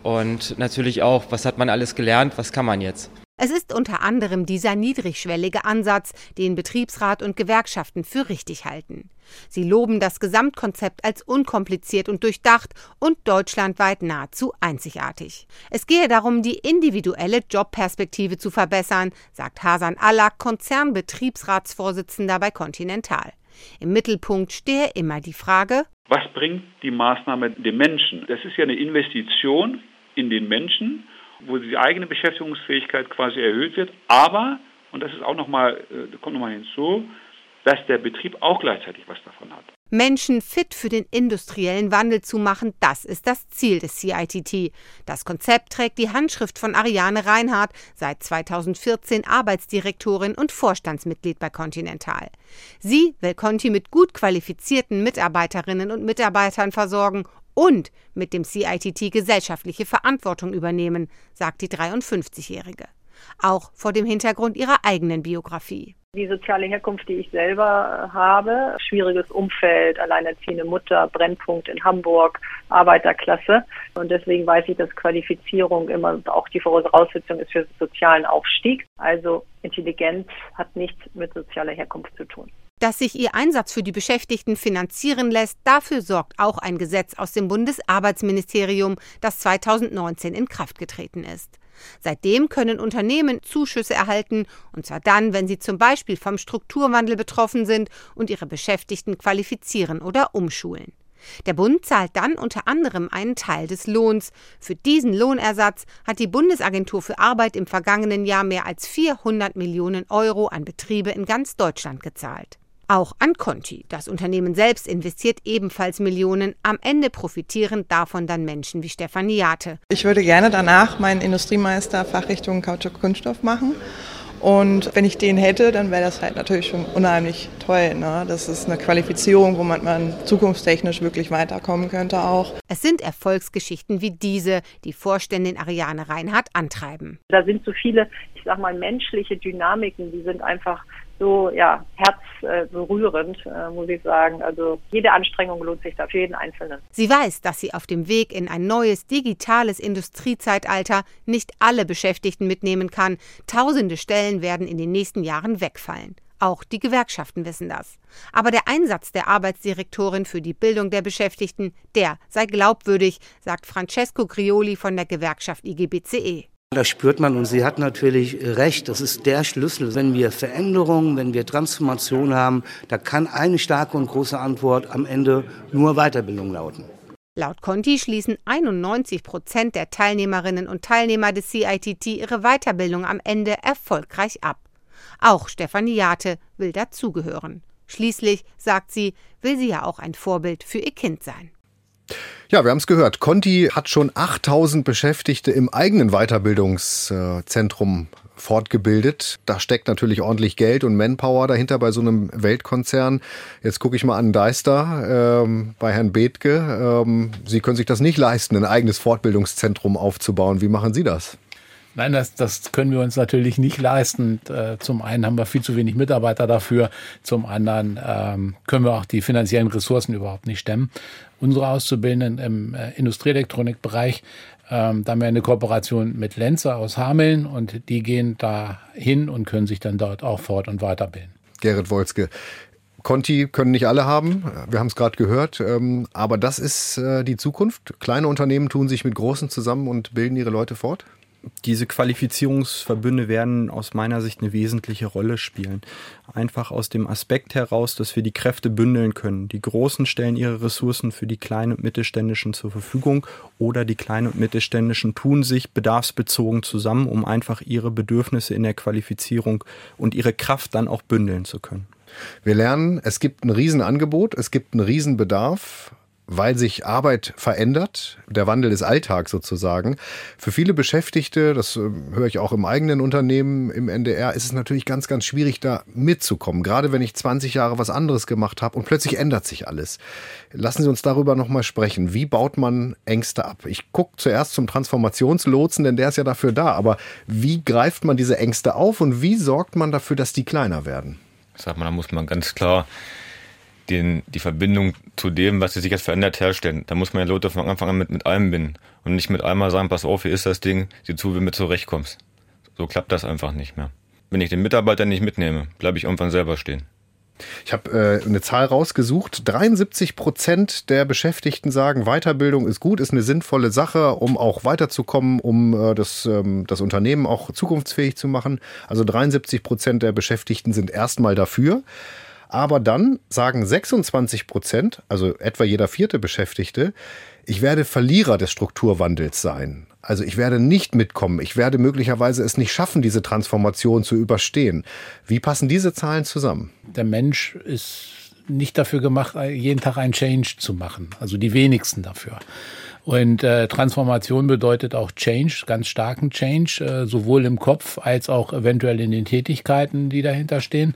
und 0.04 0.58
natürlich 0.58 1.02
auch, 1.02 1.26
was 1.30 1.46
hat 1.46 1.58
man 1.58 1.70
alles 1.70 1.96
gelernt, 1.96 2.34
was 2.38 2.52
kann 2.52 2.66
man 2.66 2.82
jetzt. 2.82 3.10
Es 3.36 3.50
ist 3.50 3.74
unter 3.74 4.04
anderem 4.04 4.46
dieser 4.46 4.76
niedrigschwellige 4.76 5.66
Ansatz, 5.66 6.12
den 6.38 6.54
Betriebsrat 6.54 7.24
und 7.24 7.36
Gewerkschaften 7.36 8.04
für 8.04 8.30
richtig 8.30 8.66
halten. 8.66 9.10
Sie 9.50 9.64
loben 9.64 10.00
das 10.00 10.20
Gesamtkonzept 10.20 11.04
als 11.04 11.24
unkompliziert 11.24 12.10
und 12.10 12.24
durchdacht 12.24 12.76
und 13.00 13.18
deutschlandweit 13.24 14.04
nahezu 14.04 14.54
einzigartig. 14.60 15.48
Es 15.72 15.88
gehe 15.88 16.08
darum, 16.08 16.44
die 16.44 16.60
individuelle 16.60 17.40
Jobperspektive 17.50 18.38
zu 18.38 18.52
verbessern, 18.52 19.12
sagt 19.32 19.64
Hasan 19.64 19.98
Allah, 19.98 20.30
Konzernbetriebsratsvorsitzender 20.30 22.40
bei 22.40 22.52
Continental. 22.52 23.34
Im 23.80 23.94
Mittelpunkt 23.94 24.52
stehe 24.52 24.92
immer 24.94 25.22
die 25.22 25.34
Frage, 25.34 25.86
was 26.10 26.28
bringt 26.34 26.64
die 26.82 26.92
Maßnahme 26.92 27.52
dem 27.52 27.78
Menschen? 27.78 28.26
Das 28.28 28.44
ist 28.44 28.58
ja 28.58 28.64
eine 28.64 28.76
Investition 28.76 29.82
in 30.16 30.30
den 30.30 30.48
Menschen, 30.48 31.08
wo 31.42 31.58
die 31.58 31.78
eigene 31.78 32.08
Beschäftigungsfähigkeit 32.08 33.10
quasi 33.10 33.42
erhöht 33.42 33.76
wird, 33.78 33.92
aber, 34.08 34.60
und 34.92 35.02
das 35.02 35.14
ist 35.14 35.24
auch 35.24 35.36
nochmal, 35.36 35.84
äh, 35.90 36.16
kommt 36.18 36.34
nochmal 36.34 36.54
hinzu, 36.54 37.10
dass 37.64 37.86
der 37.88 37.98
Betrieb 37.98 38.36
auch 38.42 38.60
gleichzeitig 38.60 39.04
was 39.08 39.22
davon 39.24 39.52
hat. 39.52 39.73
Menschen 39.94 40.42
fit 40.42 40.74
für 40.74 40.90
den 40.90 41.06
industriellen 41.12 41.92
Wandel 41.92 42.24
zu 42.24 42.40
machen, 42.40 42.74
das 42.80 43.06
ist 43.06 43.28
das 43.28 43.48
Ziel 43.50 43.78
des 43.78 43.96
CITT. 43.96 44.74
Das 45.06 45.24
Konzept 45.24 45.72
trägt 45.72 46.00
die 46.00 46.10
Handschrift 46.10 46.58
von 46.58 46.74
Ariane 46.74 47.28
Reinhardt, 47.28 47.74
seit 47.94 48.24
2014 48.24 49.24
Arbeitsdirektorin 49.26 50.34
und 50.34 50.52
Vorstandsmitglied 50.52 51.38
bei 51.38 51.52
Continental. 51.52 52.30
Sie 52.80 53.14
will 53.20 53.36
Conti 53.36 53.70
mit 53.70 53.92
gut 53.92 54.16
qualifizierten 54.16 55.04
Mitarbeiterinnen 55.04 55.92
und 55.92 56.04
Mitarbeitern 56.04 56.72
versorgen 56.72 57.26
und 57.54 57.92
mit 58.16 58.34
dem 58.34 58.44
CITT 58.44 59.12
gesellschaftliche 59.12 59.86
Verantwortung 59.86 60.54
übernehmen, 60.54 61.08
sagt 61.36 61.62
die 61.62 61.70
53-Jährige. 61.70 62.86
Auch 63.42 63.72
vor 63.74 63.94
dem 63.94 64.06
Hintergrund 64.06 64.58
ihrer 64.58 64.78
eigenen 64.84 65.24
Biografie. 65.24 65.96
Die 66.16 66.28
soziale 66.28 66.68
Herkunft, 66.68 67.10
die 67.10 67.16
ich 67.16 67.32
selber 67.32 68.12
habe, 68.14 68.78
schwieriges 68.88 69.32
Umfeld, 69.32 70.00
alleinerziehende 70.00 70.64
Mutter, 70.64 71.08
Brennpunkt 71.08 71.68
in 71.68 71.84
Hamburg, 71.84 72.40
Arbeiterklasse. 72.70 73.66
Und 73.96 74.12
deswegen 74.12 74.46
weiß 74.46 74.66
ich, 74.68 74.78
dass 74.78 74.92
Qualifizierung 74.92 75.90
immer 75.90 76.20
auch 76.26 76.48
die 76.50 76.60
Voraussetzung 76.60 77.40
ist 77.40 77.52
für 77.52 77.66
sozialen 77.80 78.26
Aufstieg. 78.26 78.86
Also 78.98 79.44
Intelligenz 79.64 80.28
hat 80.54 80.76
nichts 80.76 81.00
mit 81.16 81.34
sozialer 81.34 81.74
Herkunft 81.74 82.16
zu 82.16 82.26
tun. 82.26 82.52
Dass 82.80 83.00
sich 83.00 83.16
ihr 83.16 83.34
Einsatz 83.34 83.74
für 83.74 83.82
die 83.82 83.92
Beschäftigten 83.92 84.56
finanzieren 84.56 85.32
lässt, 85.32 85.58
dafür 85.64 86.02
sorgt 86.02 86.34
auch 86.38 86.60
ein 86.60 86.78
Gesetz 86.78 87.18
aus 87.18 87.32
dem 87.32 87.48
Bundesarbeitsministerium, 87.48 88.98
das 89.22 89.40
2019 89.40 90.36
in 90.36 90.48
Kraft 90.48 90.78
getreten 90.78 91.24
ist. 91.24 91.58
Seitdem 92.00 92.50
können 92.50 92.80
Unternehmen 92.80 93.42
Zuschüsse 93.44 93.94
erhalten, 93.94 94.46
und 94.74 94.86
zwar 94.86 95.00
dann, 95.00 95.34
wenn 95.34 95.48
sie 95.48 95.60
zum 95.60 95.78
Beispiel 95.78 96.18
vom 96.18 96.38
Strukturwandel 96.38 97.16
betroffen 97.16 97.66
sind 97.66 97.90
und 98.16 98.30
ihre 98.30 98.46
Beschäftigten 98.46 99.18
qualifizieren 99.18 100.02
oder 100.02 100.34
umschulen. 100.34 100.94
Der 101.46 101.54
Bund 101.54 101.86
zahlt 101.86 102.12
dann 102.16 102.34
unter 102.34 102.68
anderem 102.68 103.10
einen 103.12 103.36
Teil 103.36 103.68
des 103.68 103.88
Lohns. 103.88 104.32
Für 104.60 104.76
diesen 104.76 105.14
Lohnersatz 105.14 105.86
hat 106.06 106.20
die 106.20 106.28
Bundesagentur 106.28 107.02
für 107.02 107.20
Arbeit 107.20 107.56
im 107.56 107.68
vergangenen 107.68 108.26
Jahr 108.26 108.44
mehr 108.44 108.66
als 108.66 108.88
400 108.88 109.56
Millionen 109.56 110.06
Euro 110.10 110.48
an 110.48 110.66
Betriebe 110.66 111.12
in 111.12 111.26
ganz 111.26 111.56
Deutschland 111.56 112.04
gezahlt. 112.04 112.60
Auch 112.94 113.14
an 113.18 113.34
Conti. 113.34 113.86
Das 113.90 114.08
Unternehmen 114.08 114.54
selbst 114.54 114.88
investiert 114.88 115.40
ebenfalls 115.46 116.00
Millionen. 116.00 116.54
Am 116.62 116.78
Ende 116.80 117.10
profitieren 117.10 117.86
davon 117.88 118.28
dann 118.28 118.46
Menschen 118.46 118.84
wie 118.84 118.90
Stefanie 118.90 119.38
Jate. 119.38 119.80
Ich 119.90 120.06
würde 120.06 120.22
gerne 120.22 120.52
danach 120.52 121.00
meinen 121.00 121.20
Industriemeister 121.20 122.06
Fachrichtung 122.06 122.62
Kautschuk 122.62 123.02
Kunststoff 123.02 123.42
machen. 123.42 123.74
Und 124.42 124.94
wenn 124.94 125.06
ich 125.06 125.18
den 125.18 125.38
hätte, 125.38 125.72
dann 125.72 125.90
wäre 125.90 126.04
das 126.04 126.22
halt 126.22 126.36
natürlich 126.36 126.68
schon 126.68 126.86
unheimlich 126.86 127.50
toll. 127.66 127.96
Ne? 127.96 128.26
Das 128.28 128.48
ist 128.48 128.68
eine 128.68 128.78
Qualifizierung, 128.78 129.58
wo 129.58 129.64
man, 129.64 129.84
man 129.84 130.14
zukunftstechnisch 130.26 131.02
wirklich 131.02 131.32
weiterkommen 131.32 131.90
könnte 131.90 132.20
auch. 132.20 132.54
Es 132.68 132.84
sind 132.84 133.02
Erfolgsgeschichten 133.02 134.02
wie 134.02 134.12
diese, 134.12 134.62
die 134.84 134.94
Vorständin 134.94 135.58
Ariane 135.58 136.10
Reinhardt 136.10 136.50
antreiben. 136.54 137.20
Da 137.30 137.44
sind 137.44 137.66
so 137.66 137.72
viele, 137.72 138.08
ich 138.36 138.44
sag 138.44 138.60
mal, 138.60 138.74
menschliche 138.76 139.38
Dynamiken, 139.38 140.12
die 140.12 140.22
sind 140.22 140.44
einfach 140.44 140.84
so 141.20 141.50
ja, 141.52 141.86
herzberührend, 141.96 143.38
äh, 143.46 143.70
muss 143.70 143.90
ich 143.90 144.02
sagen. 144.04 144.42
Also 144.42 144.80
jede 144.92 145.12
Anstrengung 145.12 145.64
lohnt 145.64 145.82
sich 145.82 145.96
da 145.96 146.08
für 146.08 146.20
jeden 146.20 146.36
Einzelnen. 146.36 146.80
Sie 146.92 147.10
weiß, 147.10 147.42
dass 147.42 147.60
sie 147.60 147.74
auf 147.74 147.88
dem 147.88 148.08
Weg 148.08 148.34
in 148.34 148.48
ein 148.48 148.68
neues 148.68 149.08
digitales 149.08 149.80
Industriezeitalter 149.80 151.04
nicht 151.26 151.52
alle 151.60 151.86
Beschäftigten 151.86 152.48
mitnehmen 152.48 152.90
kann. 152.90 153.18
Tausende 153.48 153.98
Stellen 153.98 154.42
werden 154.42 154.68
in 154.68 154.78
den 154.78 154.92
nächsten 154.92 155.24
Jahren 155.24 155.62
wegfallen. 155.62 156.16
Auch 156.40 156.66
die 156.66 156.80
Gewerkschaften 156.80 157.46
wissen 157.46 157.70
das. 157.70 157.98
Aber 158.34 158.52
der 158.52 158.68
Einsatz 158.68 159.14
der 159.14 159.30
Arbeitsdirektorin 159.30 160.26
für 160.26 160.42
die 160.42 160.54
Bildung 160.54 160.90
der 160.90 161.02
Beschäftigten, 161.02 161.74
der 161.96 162.18
sei 162.28 162.48
glaubwürdig, 162.48 163.20
sagt 163.40 163.66
Francesco 163.66 164.26
Grioli 164.28 164.76
von 164.76 164.98
der 164.98 165.06
Gewerkschaft 165.06 165.64
IGBCE. 165.66 166.53
Das 166.74 166.88
spürt 166.88 167.20
man 167.20 167.38
und 167.38 167.46
sie 167.46 167.64
hat 167.64 167.78
natürlich 167.78 168.38
recht. 168.42 168.90
Das 168.90 169.00
ist 169.00 169.26
der 169.26 169.44
Schlüssel. 169.44 169.94
Wenn 169.94 170.14
wir 170.14 170.32
Veränderungen, 170.32 171.18
wenn 171.18 171.34
wir 171.34 171.46
Transformation 171.46 172.34
haben, 172.34 172.64
da 172.88 172.98
kann 172.98 173.28
eine 173.28 173.60
starke 173.60 173.96
und 173.96 174.08
große 174.08 174.40
Antwort 174.40 174.90
am 174.90 175.06
Ende 175.06 175.44
nur 175.72 175.94
Weiterbildung 175.94 176.52
lauten. 176.52 176.86
Laut 177.36 177.62
Conti 177.62 178.00
schließen 178.00 178.38
91 178.46 179.24
Prozent 179.24 179.76
der 179.76 179.90
Teilnehmerinnen 179.90 180.68
und 180.68 180.84
Teilnehmer 180.84 181.32
des 181.32 181.50
CITT 181.50 182.06
ihre 182.08 182.42
Weiterbildung 182.42 183.06
am 183.06 183.20
Ende 183.24 183.56
erfolgreich 183.64 184.44
ab. 184.44 184.60
Auch 185.20 185.50
Stefanie 185.50 185.96
Jate 185.96 186.38
will 186.58 186.72
dazugehören. 186.72 187.64
Schließlich, 187.88 188.44
sagt 188.58 188.92
sie, 188.92 189.14
will 189.42 189.58
sie 189.58 189.70
ja 189.70 189.84
auch 189.84 190.00
ein 190.00 190.14
Vorbild 190.14 190.64
für 190.64 190.80
ihr 190.80 190.92
Kind 190.92 191.24
sein. 191.24 191.53
Ja, 192.50 192.64
wir 192.64 192.72
haben 192.72 192.78
es 192.78 192.88
gehört. 192.88 193.20
Conti 193.20 193.70
hat 193.74 193.90
schon 193.90 194.12
8000 194.14 194.86
Beschäftigte 194.86 195.52
im 195.52 195.70
eigenen 195.70 196.12
Weiterbildungszentrum 196.12 198.08
fortgebildet. 198.36 199.40
Da 199.46 199.60
steckt 199.60 199.88
natürlich 199.88 200.22
ordentlich 200.22 200.56
Geld 200.56 200.84
und 200.84 200.96
Manpower 200.96 201.48
dahinter 201.48 201.80
bei 201.80 201.92
so 201.92 202.02
einem 202.02 202.30
Weltkonzern. 202.34 203.22
Jetzt 203.64 203.80
gucke 203.80 203.96
ich 203.96 204.04
mal 204.04 204.18
an 204.18 204.34
Deister 204.34 205.44
ähm, 205.44 205.76
bei 205.80 205.92
Herrn 205.94 206.12
Bethke. 206.12 207.04
Ähm, 207.06 207.32
Sie 207.46 207.60
können 207.60 207.78
sich 207.78 207.86
das 207.86 208.02
nicht 208.02 208.18
leisten, 208.18 208.56
ein 208.56 208.66
eigenes 208.66 208.98
Fortbildungszentrum 208.98 209.98
aufzubauen. 209.98 210.62
Wie 210.62 210.68
machen 210.68 210.94
Sie 210.94 211.04
das? 211.04 211.38
Nein, 211.96 212.12
das, 212.12 212.34
das 212.34 212.72
können 212.72 212.92
wir 212.92 213.00
uns 213.02 213.16
natürlich 213.16 213.58
nicht 213.58 213.80
leisten. 213.80 214.40
Äh, 214.50 214.78
zum 214.80 215.02
einen 215.02 215.26
haben 215.26 215.38
wir 215.38 215.46
viel 215.46 215.62
zu 215.62 215.76
wenig 215.76 215.96
Mitarbeiter 215.96 216.48
dafür, 216.48 216.90
zum 217.22 217.46
anderen 217.46 218.00
ähm, 218.04 218.56
können 218.66 218.86
wir 218.86 218.94
auch 218.94 219.06
die 219.06 219.22
finanziellen 219.22 219.68
Ressourcen 219.68 220.14
überhaupt 220.14 220.48
nicht 220.48 220.60
stemmen. 220.60 220.90
Unsere 221.40 221.68
Auszubildenden 221.68 222.44
im 222.44 222.74
äh, 222.74 222.92
Industrieelektronikbereich, 222.92 224.24
ähm, 224.72 225.04
da 225.04 225.12
haben 225.12 225.22
wir 225.22 225.28
eine 225.28 225.42
Kooperation 225.42 226.18
mit 226.18 226.36
Lenzer 226.36 226.78
aus 226.78 226.98
Hameln 226.98 227.46
und 227.46 227.88
die 227.90 228.02
gehen 228.02 228.36
da 228.40 228.80
hin 228.94 229.30
und 229.30 229.46
können 229.46 229.68
sich 229.68 229.80
dann 229.80 229.98
dort 229.98 230.24
auch 230.24 230.40
fort- 230.40 230.68
und 230.68 230.82
weiterbilden. 230.82 231.32
Gerrit 231.62 231.92
Wolzke, 231.92 232.30
Conti 233.04 233.48
können 233.52 233.72
nicht 233.72 233.86
alle 233.86 234.06
haben, 234.06 234.44
wir 234.70 234.80
haben 234.80 234.88
es 234.88 234.96
gerade 234.96 235.18
gehört, 235.18 235.60
ähm, 235.60 236.08
aber 236.14 236.38
das 236.38 236.58
ist 236.58 236.98
äh, 236.98 237.24
die 237.24 237.38
Zukunft. 237.38 237.94
Kleine 238.00 238.28
Unternehmen 238.28 238.70
tun 238.70 238.88
sich 238.88 239.06
mit 239.06 239.14
großen 239.14 239.50
zusammen 239.50 239.88
und 239.88 240.14
bilden 240.14 240.38
ihre 240.38 240.50
Leute 240.50 240.76
fort? 240.76 241.06
Diese 241.66 241.86
Qualifizierungsverbünde 241.86 243.28
werden 243.28 243.70
aus 243.70 243.94
meiner 243.94 244.22
Sicht 244.22 244.42
eine 244.42 244.54
wesentliche 244.54 245.08
Rolle 245.08 245.38
spielen. 245.38 245.82
Einfach 246.34 246.72
aus 246.72 246.90
dem 246.90 247.06
Aspekt 247.08 247.54
heraus, 247.56 247.96
dass 247.96 248.16
wir 248.16 248.24
die 248.24 248.32
Kräfte 248.32 248.70
bündeln 248.70 249.14
können. 249.14 249.50
Die 249.50 249.62
Großen 249.62 250.06
stellen 250.06 250.38
ihre 250.38 250.62
Ressourcen 250.62 251.12
für 251.12 251.28
die 251.28 251.38
kleinen 251.38 251.74
und 251.74 251.84
mittelständischen 251.84 252.54
zur 252.54 252.72
Verfügung 252.72 253.28
oder 253.60 253.84
die 253.84 253.96
kleinen 253.96 254.28
und 254.28 254.40
mittelständischen 254.40 255.16
tun 255.16 255.44
sich 255.44 255.72
bedarfsbezogen 255.72 256.64
zusammen, 256.64 257.08
um 257.08 257.26
einfach 257.26 257.62
ihre 257.62 257.92
Bedürfnisse 257.92 258.54
in 258.54 258.64
der 258.64 258.74
Qualifizierung 258.74 259.64
und 259.98 260.16
ihre 260.16 260.34
Kraft 260.34 260.76
dann 260.76 260.88
auch 260.88 261.02
bündeln 261.02 261.46
zu 261.46 261.60
können. 261.60 261.88
Wir 262.44 262.56
lernen, 262.56 263.02
es 263.04 263.20
gibt 263.20 263.44
ein 263.44 263.50
Riesenangebot, 263.50 264.36
es 264.36 264.52
gibt 264.52 264.74
einen 264.74 264.86
Riesenbedarf 264.86 265.94
weil 266.28 266.58
sich 266.58 266.86
Arbeit 266.86 267.34
verändert, 267.36 268.18
der 268.28 268.48
Wandel 268.48 268.72
ist 268.72 268.82
Alltag 268.82 269.28
sozusagen. 269.28 269.98
Für 270.38 270.52
viele 270.52 270.74
Beschäftigte, 270.74 271.54
das 271.54 271.76
äh, 271.76 271.90
höre 272.14 272.28
ich 272.28 272.40
auch 272.40 272.54
im 272.54 272.66
eigenen 272.66 273.02
Unternehmen 273.02 273.70
im 273.72 273.90
NDR, 273.90 274.34
ist 274.34 274.46
es 274.46 274.54
natürlich 274.54 274.86
ganz, 274.86 275.08
ganz 275.08 275.26
schwierig, 275.26 275.60
da 275.60 275.84
mitzukommen. 275.94 276.64
Gerade 276.64 276.92
wenn 276.92 277.02
ich 277.02 277.14
20 277.14 277.54
Jahre 277.56 277.78
was 277.78 277.90
anderes 277.90 278.26
gemacht 278.26 278.62
habe 278.62 278.78
und 278.78 278.86
plötzlich 278.86 279.18
ändert 279.18 279.46
sich 279.46 279.68
alles. 279.68 280.00
Lassen 280.52 280.84
Sie 280.84 280.90
uns 280.90 281.02
darüber 281.02 281.36
nochmal 281.36 281.64
sprechen. 281.64 282.14
Wie 282.14 282.26
baut 282.26 282.58
man 282.58 282.96
Ängste 283.06 283.46
ab? 283.46 283.66
Ich 283.66 283.92
gucke 283.92 284.14
zuerst 284.18 284.54
zum 284.54 284.68
Transformationslotsen, 284.68 285.84
denn 285.84 285.98
der 285.98 286.10
ist 286.10 286.18
ja 286.18 286.24
dafür 286.24 286.54
da. 286.54 286.72
Aber 286.72 286.98
wie 287.28 287.64
greift 287.64 288.06
man 288.06 288.18
diese 288.18 288.38
Ängste 288.38 288.76
auf 288.76 289.02
und 289.02 289.22
wie 289.22 289.36
sorgt 289.36 289.76
man 289.76 289.92
dafür, 289.92 290.16
dass 290.16 290.32
die 290.32 290.46
kleiner 290.46 290.86
werden? 290.86 291.20
Sag 291.56 291.78
mal, 291.78 291.86
da 291.86 291.92
muss 291.92 292.12
man 292.12 292.26
ganz 292.26 292.56
klar 292.56 292.88
den, 293.94 294.24
die 294.28 294.40
Verbindung 294.40 294.94
zu 295.16 295.30
dem, 295.30 295.62
was 295.62 295.74
sich 295.74 295.86
jetzt 295.86 296.04
verändert, 296.04 296.40
herstellen. 296.40 296.84
Da 296.88 296.96
muss 296.96 297.14
man 297.14 297.26
ja 297.26 297.30
Leute 297.30 297.50
von 297.50 297.68
Anfang 297.68 297.90
an 297.90 297.98
mit, 297.98 298.10
mit 298.10 298.26
allem 298.26 298.52
binden 298.52 298.74
und 299.06 299.16
nicht 299.16 299.30
mit 299.30 299.44
einmal 299.44 299.72
sagen, 299.72 299.90
pass 299.90 300.06
auf, 300.06 300.24
hier 300.24 300.32
ist 300.32 300.46
das 300.46 300.60
Ding, 300.60 300.88
sieh 301.04 301.16
zu, 301.16 301.32
wie 301.32 301.40
du 301.40 301.42
mit 301.42 301.56
zurechtkommst. 301.56 302.18
So 302.78 302.88
klappt 302.88 303.12
das 303.12 303.24
einfach 303.24 303.52
nicht 303.52 303.78
mehr. 303.78 303.92
Wenn 304.30 304.42
ich 304.42 304.50
den 304.50 304.62
Mitarbeiter 304.62 305.06
nicht 305.06 305.22
mitnehme, 305.22 305.68
bleibe 305.78 305.98
ich 305.98 306.06
irgendwann 306.06 306.32
selber 306.32 306.58
stehen. 306.58 306.84
Ich 307.66 307.74
habe 307.74 307.92
äh, 308.24 308.26
eine 308.26 308.42
Zahl 308.42 308.66
rausgesucht. 308.66 309.42
73 309.46 310.16
Prozent 310.16 310.90
der 310.90 311.06
Beschäftigten 311.06 311.72
sagen, 311.72 312.06
Weiterbildung 312.06 312.68
ist 312.68 312.80
gut, 312.80 313.00
ist 313.00 313.12
eine 313.12 313.24
sinnvolle 313.24 313.72
Sache, 313.72 314.16
um 314.16 314.38
auch 314.38 314.64
weiterzukommen, 314.66 315.40
um 315.40 315.74
äh, 315.74 315.96
das, 315.96 316.26
ähm, 316.26 316.66
das 316.68 316.82
Unternehmen 316.82 317.26
auch 317.26 317.52
zukunftsfähig 317.52 318.16
zu 318.16 318.28
machen. 318.28 318.60
Also 318.88 319.04
73 319.04 319.64
Prozent 319.64 320.04
der 320.04 320.12
Beschäftigten 320.12 320.74
sind 320.74 320.92
erstmal 320.92 321.36
dafür. 321.36 321.84
Aber 322.54 322.80
dann 322.80 323.20
sagen 323.30 323.66
26 323.66 324.46
Prozent, 324.46 325.02
also 325.10 325.36
etwa 325.40 325.64
jeder 325.64 325.88
vierte 325.88 326.20
Beschäftigte, 326.20 326.94
ich 327.48 327.64
werde 327.64 327.84
Verlierer 327.84 328.38
des 328.38 328.52
Strukturwandels 328.52 329.42
sein. 329.42 329.88
Also 330.04 330.24
ich 330.24 330.38
werde 330.38 330.60
nicht 330.60 330.94
mitkommen. 330.94 331.42
Ich 331.42 331.58
werde 331.58 331.80
möglicherweise 331.80 332.44
es 332.44 332.60
nicht 332.60 332.72
schaffen, 332.72 333.02
diese 333.02 333.24
Transformation 333.24 334.04
zu 334.04 334.14
überstehen. 334.14 334.84
Wie 335.26 335.40
passen 335.40 335.68
diese 335.68 335.94
Zahlen 335.94 336.26
zusammen? 336.26 336.70
Der 336.84 337.06
Mensch 337.06 337.56
ist 337.56 338.10
nicht 338.48 338.78
dafür 338.78 339.02
gemacht, 339.02 339.36
jeden 339.36 339.80
Tag 339.80 339.98
einen 339.98 340.14
Change 340.14 340.54
zu 340.60 340.76
machen. 340.76 341.10
Also 341.20 341.38
die 341.38 341.54
wenigsten 341.54 342.04
dafür. 342.04 342.38
Und 343.04 343.44
äh, 343.44 343.68
Transformation 343.68 344.46
bedeutet 344.46 344.94
auch 344.94 345.12
Change, 345.12 345.64
ganz 345.66 345.88
starken 345.88 346.30
Change, 346.30 346.86
äh, 346.86 347.08
sowohl 347.08 347.46
im 347.46 347.58
Kopf 347.58 347.98
als 347.98 348.30
auch 348.30 348.54
eventuell 348.54 349.00
in 349.00 349.10
den 349.10 349.26
Tätigkeiten, 349.26 350.12
die 350.12 350.22
dahinter 350.22 350.62
stehen. 350.62 350.94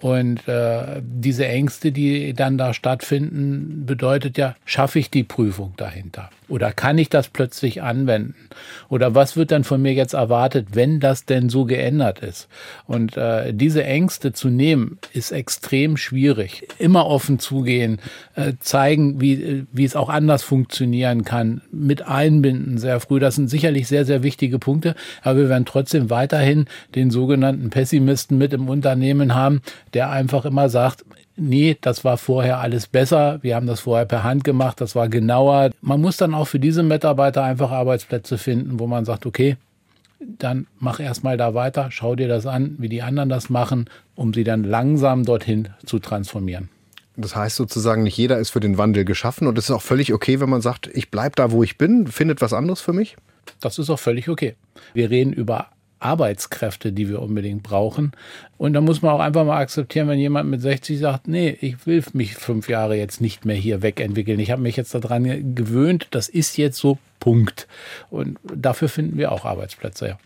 Und 0.00 0.46
äh, 0.46 1.00
diese 1.02 1.46
Ängste, 1.46 1.90
die 1.90 2.34
dann 2.34 2.58
da 2.58 2.74
stattfinden, 2.74 3.86
bedeutet 3.86 4.36
ja, 4.36 4.54
schaffe 4.64 4.98
ich 4.98 5.10
die 5.10 5.24
Prüfung 5.24 5.72
dahinter? 5.76 6.30
Oder 6.48 6.72
kann 6.72 6.98
ich 6.98 7.08
das 7.08 7.28
plötzlich 7.28 7.82
anwenden? 7.82 8.34
Oder 8.88 9.14
was 9.14 9.36
wird 9.36 9.50
dann 9.50 9.64
von 9.64 9.82
mir 9.82 9.92
jetzt 9.92 10.14
erwartet, 10.14 10.68
wenn 10.72 11.00
das 11.00 11.24
denn 11.24 11.48
so 11.48 11.64
geändert 11.64 12.20
ist? 12.20 12.48
Und 12.86 13.16
äh, 13.16 13.52
diese 13.52 13.84
Ängste 13.84 14.32
zu 14.32 14.48
nehmen, 14.48 14.98
ist 15.12 15.32
extrem 15.32 15.96
schwierig. 15.96 16.66
Immer 16.78 17.06
offen 17.06 17.38
zugehen, 17.38 17.98
äh, 18.34 18.54
zeigen, 18.60 19.20
wie, 19.20 19.66
wie 19.72 19.84
es 19.84 19.96
auch 19.96 20.08
anders 20.08 20.42
funktionieren 20.42 21.24
kann, 21.24 21.62
mit 21.70 22.06
einbinden 22.06 22.78
sehr 22.78 23.00
früh. 23.00 23.20
Das 23.20 23.34
sind 23.34 23.48
sicherlich 23.48 23.88
sehr, 23.88 24.04
sehr 24.04 24.22
wichtige 24.22 24.58
Punkte. 24.58 24.94
Aber 25.22 25.38
wir 25.38 25.48
werden 25.48 25.64
trotzdem 25.64 26.10
weiterhin 26.10 26.66
den 26.94 27.10
sogenannten 27.10 27.70
Pessimisten 27.70 28.38
mit 28.38 28.52
im 28.52 28.68
Unternehmen 28.68 29.34
haben, 29.34 29.60
der 29.94 30.10
einfach 30.10 30.44
immer 30.44 30.68
sagt, 30.68 31.04
nee, 31.36 31.76
das 31.80 32.04
war 32.04 32.16
vorher 32.16 32.58
alles 32.58 32.86
besser, 32.86 33.38
wir 33.42 33.56
haben 33.56 33.66
das 33.66 33.80
vorher 33.80 34.06
per 34.06 34.24
Hand 34.24 34.44
gemacht, 34.44 34.80
das 34.80 34.94
war 34.94 35.08
genauer. 35.08 35.70
Man 35.80 36.00
muss 36.00 36.16
dann 36.16 36.34
auch 36.34 36.48
für 36.48 36.58
diese 36.58 36.82
Mitarbeiter 36.82 37.42
einfach 37.44 37.70
Arbeitsplätze 37.70 38.38
finden, 38.38 38.80
wo 38.80 38.86
man 38.86 39.04
sagt, 39.04 39.26
okay, 39.26 39.56
dann 40.18 40.66
mach 40.78 40.98
erstmal 40.98 41.36
da 41.36 41.54
weiter, 41.54 41.90
schau 41.90 42.16
dir 42.16 42.28
das 42.28 42.46
an, 42.46 42.76
wie 42.78 42.88
die 42.88 43.02
anderen 43.02 43.28
das 43.28 43.50
machen, 43.50 43.88
um 44.14 44.32
sie 44.32 44.44
dann 44.44 44.64
langsam 44.64 45.24
dorthin 45.24 45.68
zu 45.84 45.98
transformieren. 45.98 46.70
Das 47.16 47.34
heißt 47.34 47.56
sozusagen, 47.56 48.02
nicht 48.02 48.18
jeder 48.18 48.38
ist 48.38 48.50
für 48.50 48.60
den 48.60 48.76
Wandel 48.76 49.04
geschaffen 49.04 49.46
und 49.46 49.56
es 49.56 49.64
ist 49.64 49.70
auch 49.70 49.82
völlig 49.82 50.12
okay, 50.12 50.40
wenn 50.40 50.50
man 50.50 50.60
sagt, 50.60 50.90
ich 50.92 51.10
bleibe 51.10 51.34
da, 51.36 51.50
wo 51.50 51.62
ich 51.62 51.78
bin, 51.78 52.06
findet 52.06 52.40
was 52.42 52.52
anderes 52.52 52.80
für 52.80 52.92
mich? 52.92 53.16
Das 53.60 53.78
ist 53.78 53.88
auch 53.88 53.98
völlig 53.98 54.28
okay. 54.28 54.54
Wir 54.92 55.10
reden 55.10 55.32
über 55.32 55.68
Arbeitskräfte, 55.98 56.92
die 56.92 57.08
wir 57.08 57.22
unbedingt 57.22 57.62
brauchen. 57.62 58.12
Und 58.58 58.74
da 58.74 58.80
muss 58.80 59.02
man 59.02 59.12
auch 59.12 59.20
einfach 59.20 59.44
mal 59.44 59.58
akzeptieren, 59.58 60.08
wenn 60.08 60.18
jemand 60.18 60.50
mit 60.50 60.60
60 60.60 60.98
sagt, 60.98 61.28
nee, 61.28 61.56
ich 61.60 61.86
will 61.86 62.02
mich 62.12 62.34
fünf 62.34 62.68
Jahre 62.68 62.96
jetzt 62.96 63.20
nicht 63.20 63.44
mehr 63.44 63.56
hier 63.56 63.82
wegentwickeln. 63.82 64.38
Ich 64.40 64.50
habe 64.50 64.62
mich 64.62 64.76
jetzt 64.76 64.94
daran 64.94 65.54
gewöhnt, 65.54 66.08
das 66.10 66.28
ist 66.28 66.56
jetzt 66.56 66.78
so 66.78 66.98
Punkt. 67.20 67.66
Und 68.10 68.38
dafür 68.42 68.88
finden 68.88 69.18
wir 69.18 69.32
auch 69.32 69.44
Arbeitsplätze, 69.44 70.08
ja. 70.08 70.18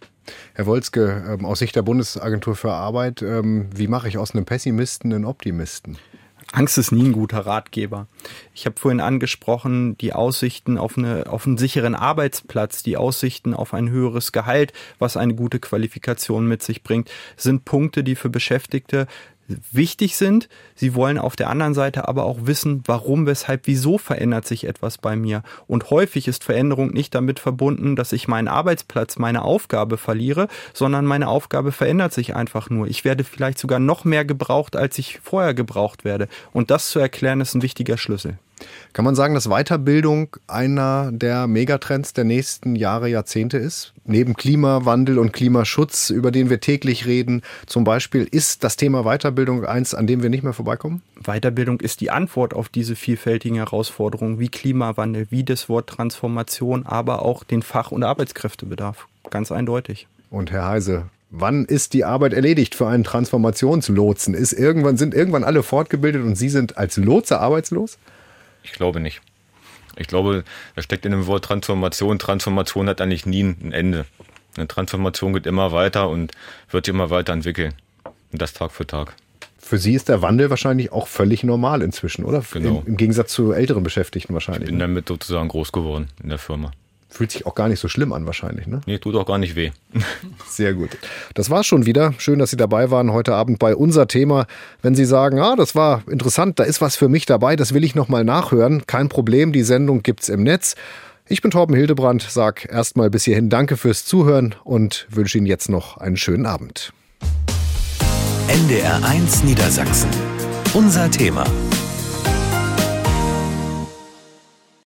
Herr 0.55 0.67
Wolzke, 0.67 1.25
ähm, 1.29 1.45
aus 1.45 1.59
Sicht 1.61 1.75
der 1.75 1.83
Bundesagentur 1.83 2.55
für 2.55 2.73
Arbeit, 2.73 3.23
ähm, 3.23 3.69
wie 3.75 3.89
mache 3.89 4.09
ich 4.09 4.19
aus 4.19 4.33
einem 4.33 4.45
Pessimisten 4.45 5.13
einen 5.13 5.25
Optimisten? 5.25 5.97
Angst 6.53 6.79
ist 6.79 6.91
nie 6.91 7.05
ein 7.05 7.13
guter 7.13 7.47
Ratgeber. 7.47 8.09
Ich 8.55 8.67
habe 8.67 8.79
vorhin 8.79 9.01
angesprochen, 9.01 9.97
die 9.99 10.13
Aussichten 10.13 10.79
auf, 10.79 10.99
eine, 10.99 11.27
auf 11.29 11.47
einen 11.47 11.59
sicheren 11.59 11.95
Arbeitsplatz, 11.95 12.83
die 12.83 12.97
Aussichten 12.97 13.55
auf 13.55 13.73
ein 13.73 13.89
höheres 13.89 14.33
Gehalt, 14.33 14.73
was 14.99 15.17
eine 15.17 15.35
gute 15.35 15.61
Qualifikation 15.61 16.49
mit 16.49 16.63
sich 16.63 16.83
bringt, 16.83 17.09
sind 17.37 17.65
Punkte, 17.65 18.03
die 18.03 18.17
für 18.17 18.31
Beschäftigte 18.31 19.07
wichtig 19.73 20.17
sind. 20.17 20.49
Sie 20.75 20.95
wollen 20.95 21.19
auf 21.19 21.37
der 21.37 21.51
anderen 21.51 21.75
Seite 21.75 22.09
aber 22.09 22.25
auch 22.25 22.39
wissen, 22.43 22.83
warum, 22.87 23.27
weshalb, 23.27 23.67
wieso 23.67 23.99
verändert 23.99 24.47
sich 24.47 24.65
etwas 24.65 24.99
bei 24.99 25.17
mir. 25.17 25.43
Und 25.67 25.91
häufig 25.91 26.29
ist 26.29 26.45
Veränderung 26.45 26.91
nicht 26.91 27.15
damit 27.15 27.39
verbunden, 27.41 27.97
dass 27.97 28.13
ich 28.13 28.29
meinen 28.29 28.49
Arbeitsplatz, 28.49 29.19
meine 29.19 29.43
Aufgabe 29.43 29.97
verliere, 29.97 30.49
sondern 30.73 31.07
meine 31.07 31.29
Aufgabe 31.29 31.73
verändert 31.73 32.13
sich 32.13 32.35
einfach 32.37 32.71
nur. 32.71 32.87
Ich 32.87 33.05
werde 33.05 33.25
vielleicht 33.25 33.59
sogar 33.59 33.79
noch 33.79 34.05
mehr 34.05 34.25
gebraucht, 34.25 34.77
als 34.77 34.99
ich 34.99 35.21
vorher 35.23 35.55
gebraucht 35.55 36.05
werde. 36.05 36.29
Und 36.53 36.71
das 36.71 36.91
zu 36.91 36.99
erklären, 36.99 37.41
ist 37.41 37.55
ein 37.55 37.63
wichtiger 37.63 37.97
Schlüssel. 37.97 38.39
Kann 38.93 39.05
man 39.05 39.15
sagen, 39.15 39.35
dass 39.35 39.49
Weiterbildung 39.49 40.37
einer 40.47 41.11
der 41.13 41.47
Megatrends 41.47 42.13
der 42.13 42.25
nächsten 42.25 42.77
Jahre, 42.77 43.09
Jahrzehnte 43.09 43.59
ist? 43.59 43.93
Neben 44.05 44.35
Klimawandel 44.35 45.19
und 45.19 45.33
Klimaschutz, 45.33 46.11
über 46.11 46.31
den 46.31 46.51
wir 46.51 46.61
täglich 46.61 47.07
reden, 47.07 47.43
zum 47.67 47.85
Beispiel, 47.85 48.27
ist 48.31 48.65
das 48.65 48.77
Thema 48.77 49.05
Weiterbildung 49.05 49.65
eins, 49.65 49.95
an 49.95 50.07
dem 50.07 50.23
wir 50.23 50.31
nicht 50.31 50.43
mehr 50.43 50.53
vorbeikommen? 50.53 51.03
Weiterbildung 51.23 51.81
ist 51.81 52.01
die 52.01 52.11
Antwort 52.11 52.55
auf 52.55 52.69
diese 52.69 52.97
vielfältigen 52.97 53.57
Herausforderungen 53.57 54.39
wie 54.39 54.49
Klimawandel, 54.49 55.27
wie 55.31 55.45
das 55.45 55.69
Wort 55.69 55.89
Transformation, 55.89 56.87
aber 56.87 57.23
auch 57.23 57.45
den 57.45 57.63
Fach- 57.63 57.93
und 57.93 58.03
Arbeitskräftebedarf. 58.03 59.07
Ganz 59.31 59.53
eindeutig. 59.53 60.09
Und 60.31 60.51
Herr 60.51 60.67
Heise, 60.67 61.05
Wann 61.33 61.65
ist 61.65 61.93
die 61.93 62.05
Arbeit 62.05 62.33
erledigt 62.33 62.75
für 62.75 62.89
einen 62.89 63.05
Transformationslotsen? 63.05 64.35
Ist 64.35 64.53
irgendwann, 64.53 64.97
sind 64.97 65.15
irgendwann 65.15 65.45
alle 65.45 65.63
fortgebildet 65.63 66.25
und 66.25 66.35
Sie 66.35 66.49
sind 66.49 66.77
als 66.77 66.97
Lotse 66.97 67.39
arbeitslos? 67.39 67.99
Ich 68.71 68.77
glaube 68.77 69.01
nicht. 69.01 69.21
Ich 69.97 70.07
glaube, 70.07 70.45
da 70.77 70.83
steckt 70.83 71.05
in 71.05 71.13
dem 71.13 71.27
Wort 71.27 71.45
Transformation. 71.45 72.19
Transformation 72.19 72.89
hat 72.89 73.01
eigentlich 73.01 73.27
nie 73.27 73.43
ein 73.43 73.73
Ende. 73.73 74.07
Eine 74.57 74.69
Transformation 74.69 75.33
geht 75.33 75.47
immer 75.47 75.73
weiter 75.73 76.09
und 76.09 76.33
wird 76.71 76.87
sich 76.87 76.95
immer 76.95 77.11
weiterentwickeln. 77.11 77.75
Und 78.33 78.41
das 78.41 78.53
Tag 78.53 78.73
für 78.73 78.87
Tag. 78.87 79.15
Für 79.59 79.79
Sie 79.79 79.95
ist 79.95 80.09
der 80.09 80.23
Wandel 80.23 80.51
wahrscheinlich 80.51 80.91
auch 80.91 81.07
völlig 81.07 81.45
normal 81.45 81.83
inzwischen, 81.83 82.25
oder? 82.25 82.43
Genau. 82.53 82.81
Im, 82.81 82.93
Im, 82.93 82.97
Gegensatz 82.97 83.33
zu 83.33 83.53
älteren 83.53 83.83
Beschäftigten 83.83 84.33
wahrscheinlich. 84.33 84.63
Ich 84.63 84.69
bin 84.69 84.79
ne? 84.79 84.85
damit 84.85 85.09
sozusagen 85.09 85.49
groß 85.49 85.71
geworden 85.73 86.09
in 86.23 86.29
der 86.29 86.39
Firma. 86.39 86.73
Fühlt 87.11 87.33
sich 87.33 87.45
auch 87.45 87.57
gar 87.57 87.69
nicht 87.69 87.81
so 87.81 87.89
schlimm 87.89 88.13
an 88.13 88.25
wahrscheinlich, 88.27 88.69
ne? 88.69 88.81
Nee, 88.87 88.99
tut 88.99 89.17
auch 89.17 89.27
gar 89.27 89.39
nicht 89.39 89.57
weh. 89.57 89.73
Sehr 90.49 90.75
gut. 90.75 90.91
Das 91.35 91.51
war 91.51 91.65
schon 91.65 91.85
wieder. 91.85 92.15
Schön, 92.19 92.39
dass 92.39 92.51
Sie 92.51 92.57
dabei 92.57 92.91
waren 92.93 93.13
heute 93.13 93.35
Abend 93.35 93.59
bei 93.59 93.75
unser 93.75 94.07
Thema. 94.07 94.47
Wenn 94.81 94.95
Sie 94.95 95.05
sagen, 95.05 95.41
ah, 95.41 95.57
das 95.57 95.75
war 95.75 96.05
interessant, 96.09 96.61
da 96.61 96.65
ist 96.65 96.81
was 96.81 96.95
für 96.97 97.09
mich 97.09 97.27
dabei, 97.27 97.57
das 97.57 97.75
will 97.75 97.83
ich 97.83 97.97
nochmal 97.97 98.25
nachhören, 98.25 98.87
kein 98.87 99.09
Problem, 99.09 99.53
die 99.53 99.63
Sendung 99.63 100.03
gibt's 100.03 100.29
im 100.29 100.45
Netz. 100.45 100.77
Ich 101.29 101.43
bin 101.43 101.51
Torben 101.51 101.75
Hildebrand, 101.77 102.23
sag 102.23 102.73
erstmal 102.73 103.11
bis 103.11 103.25
hierhin 103.25 103.51
Danke 103.51 103.77
fürs 103.77 104.05
Zuhören 104.05 104.55
und 104.65 105.07
wünsche 105.11 105.39
Ihnen 105.39 105.47
jetzt 105.47 105.69
noch 105.69 105.97
einen 105.97 106.17
schönen 106.17 106.47
Abend. 106.47 106.93
NDR1 108.49 109.45
Niedersachsen. 109.45 110.11
Unser 110.75 111.11
Thema. 111.11 111.45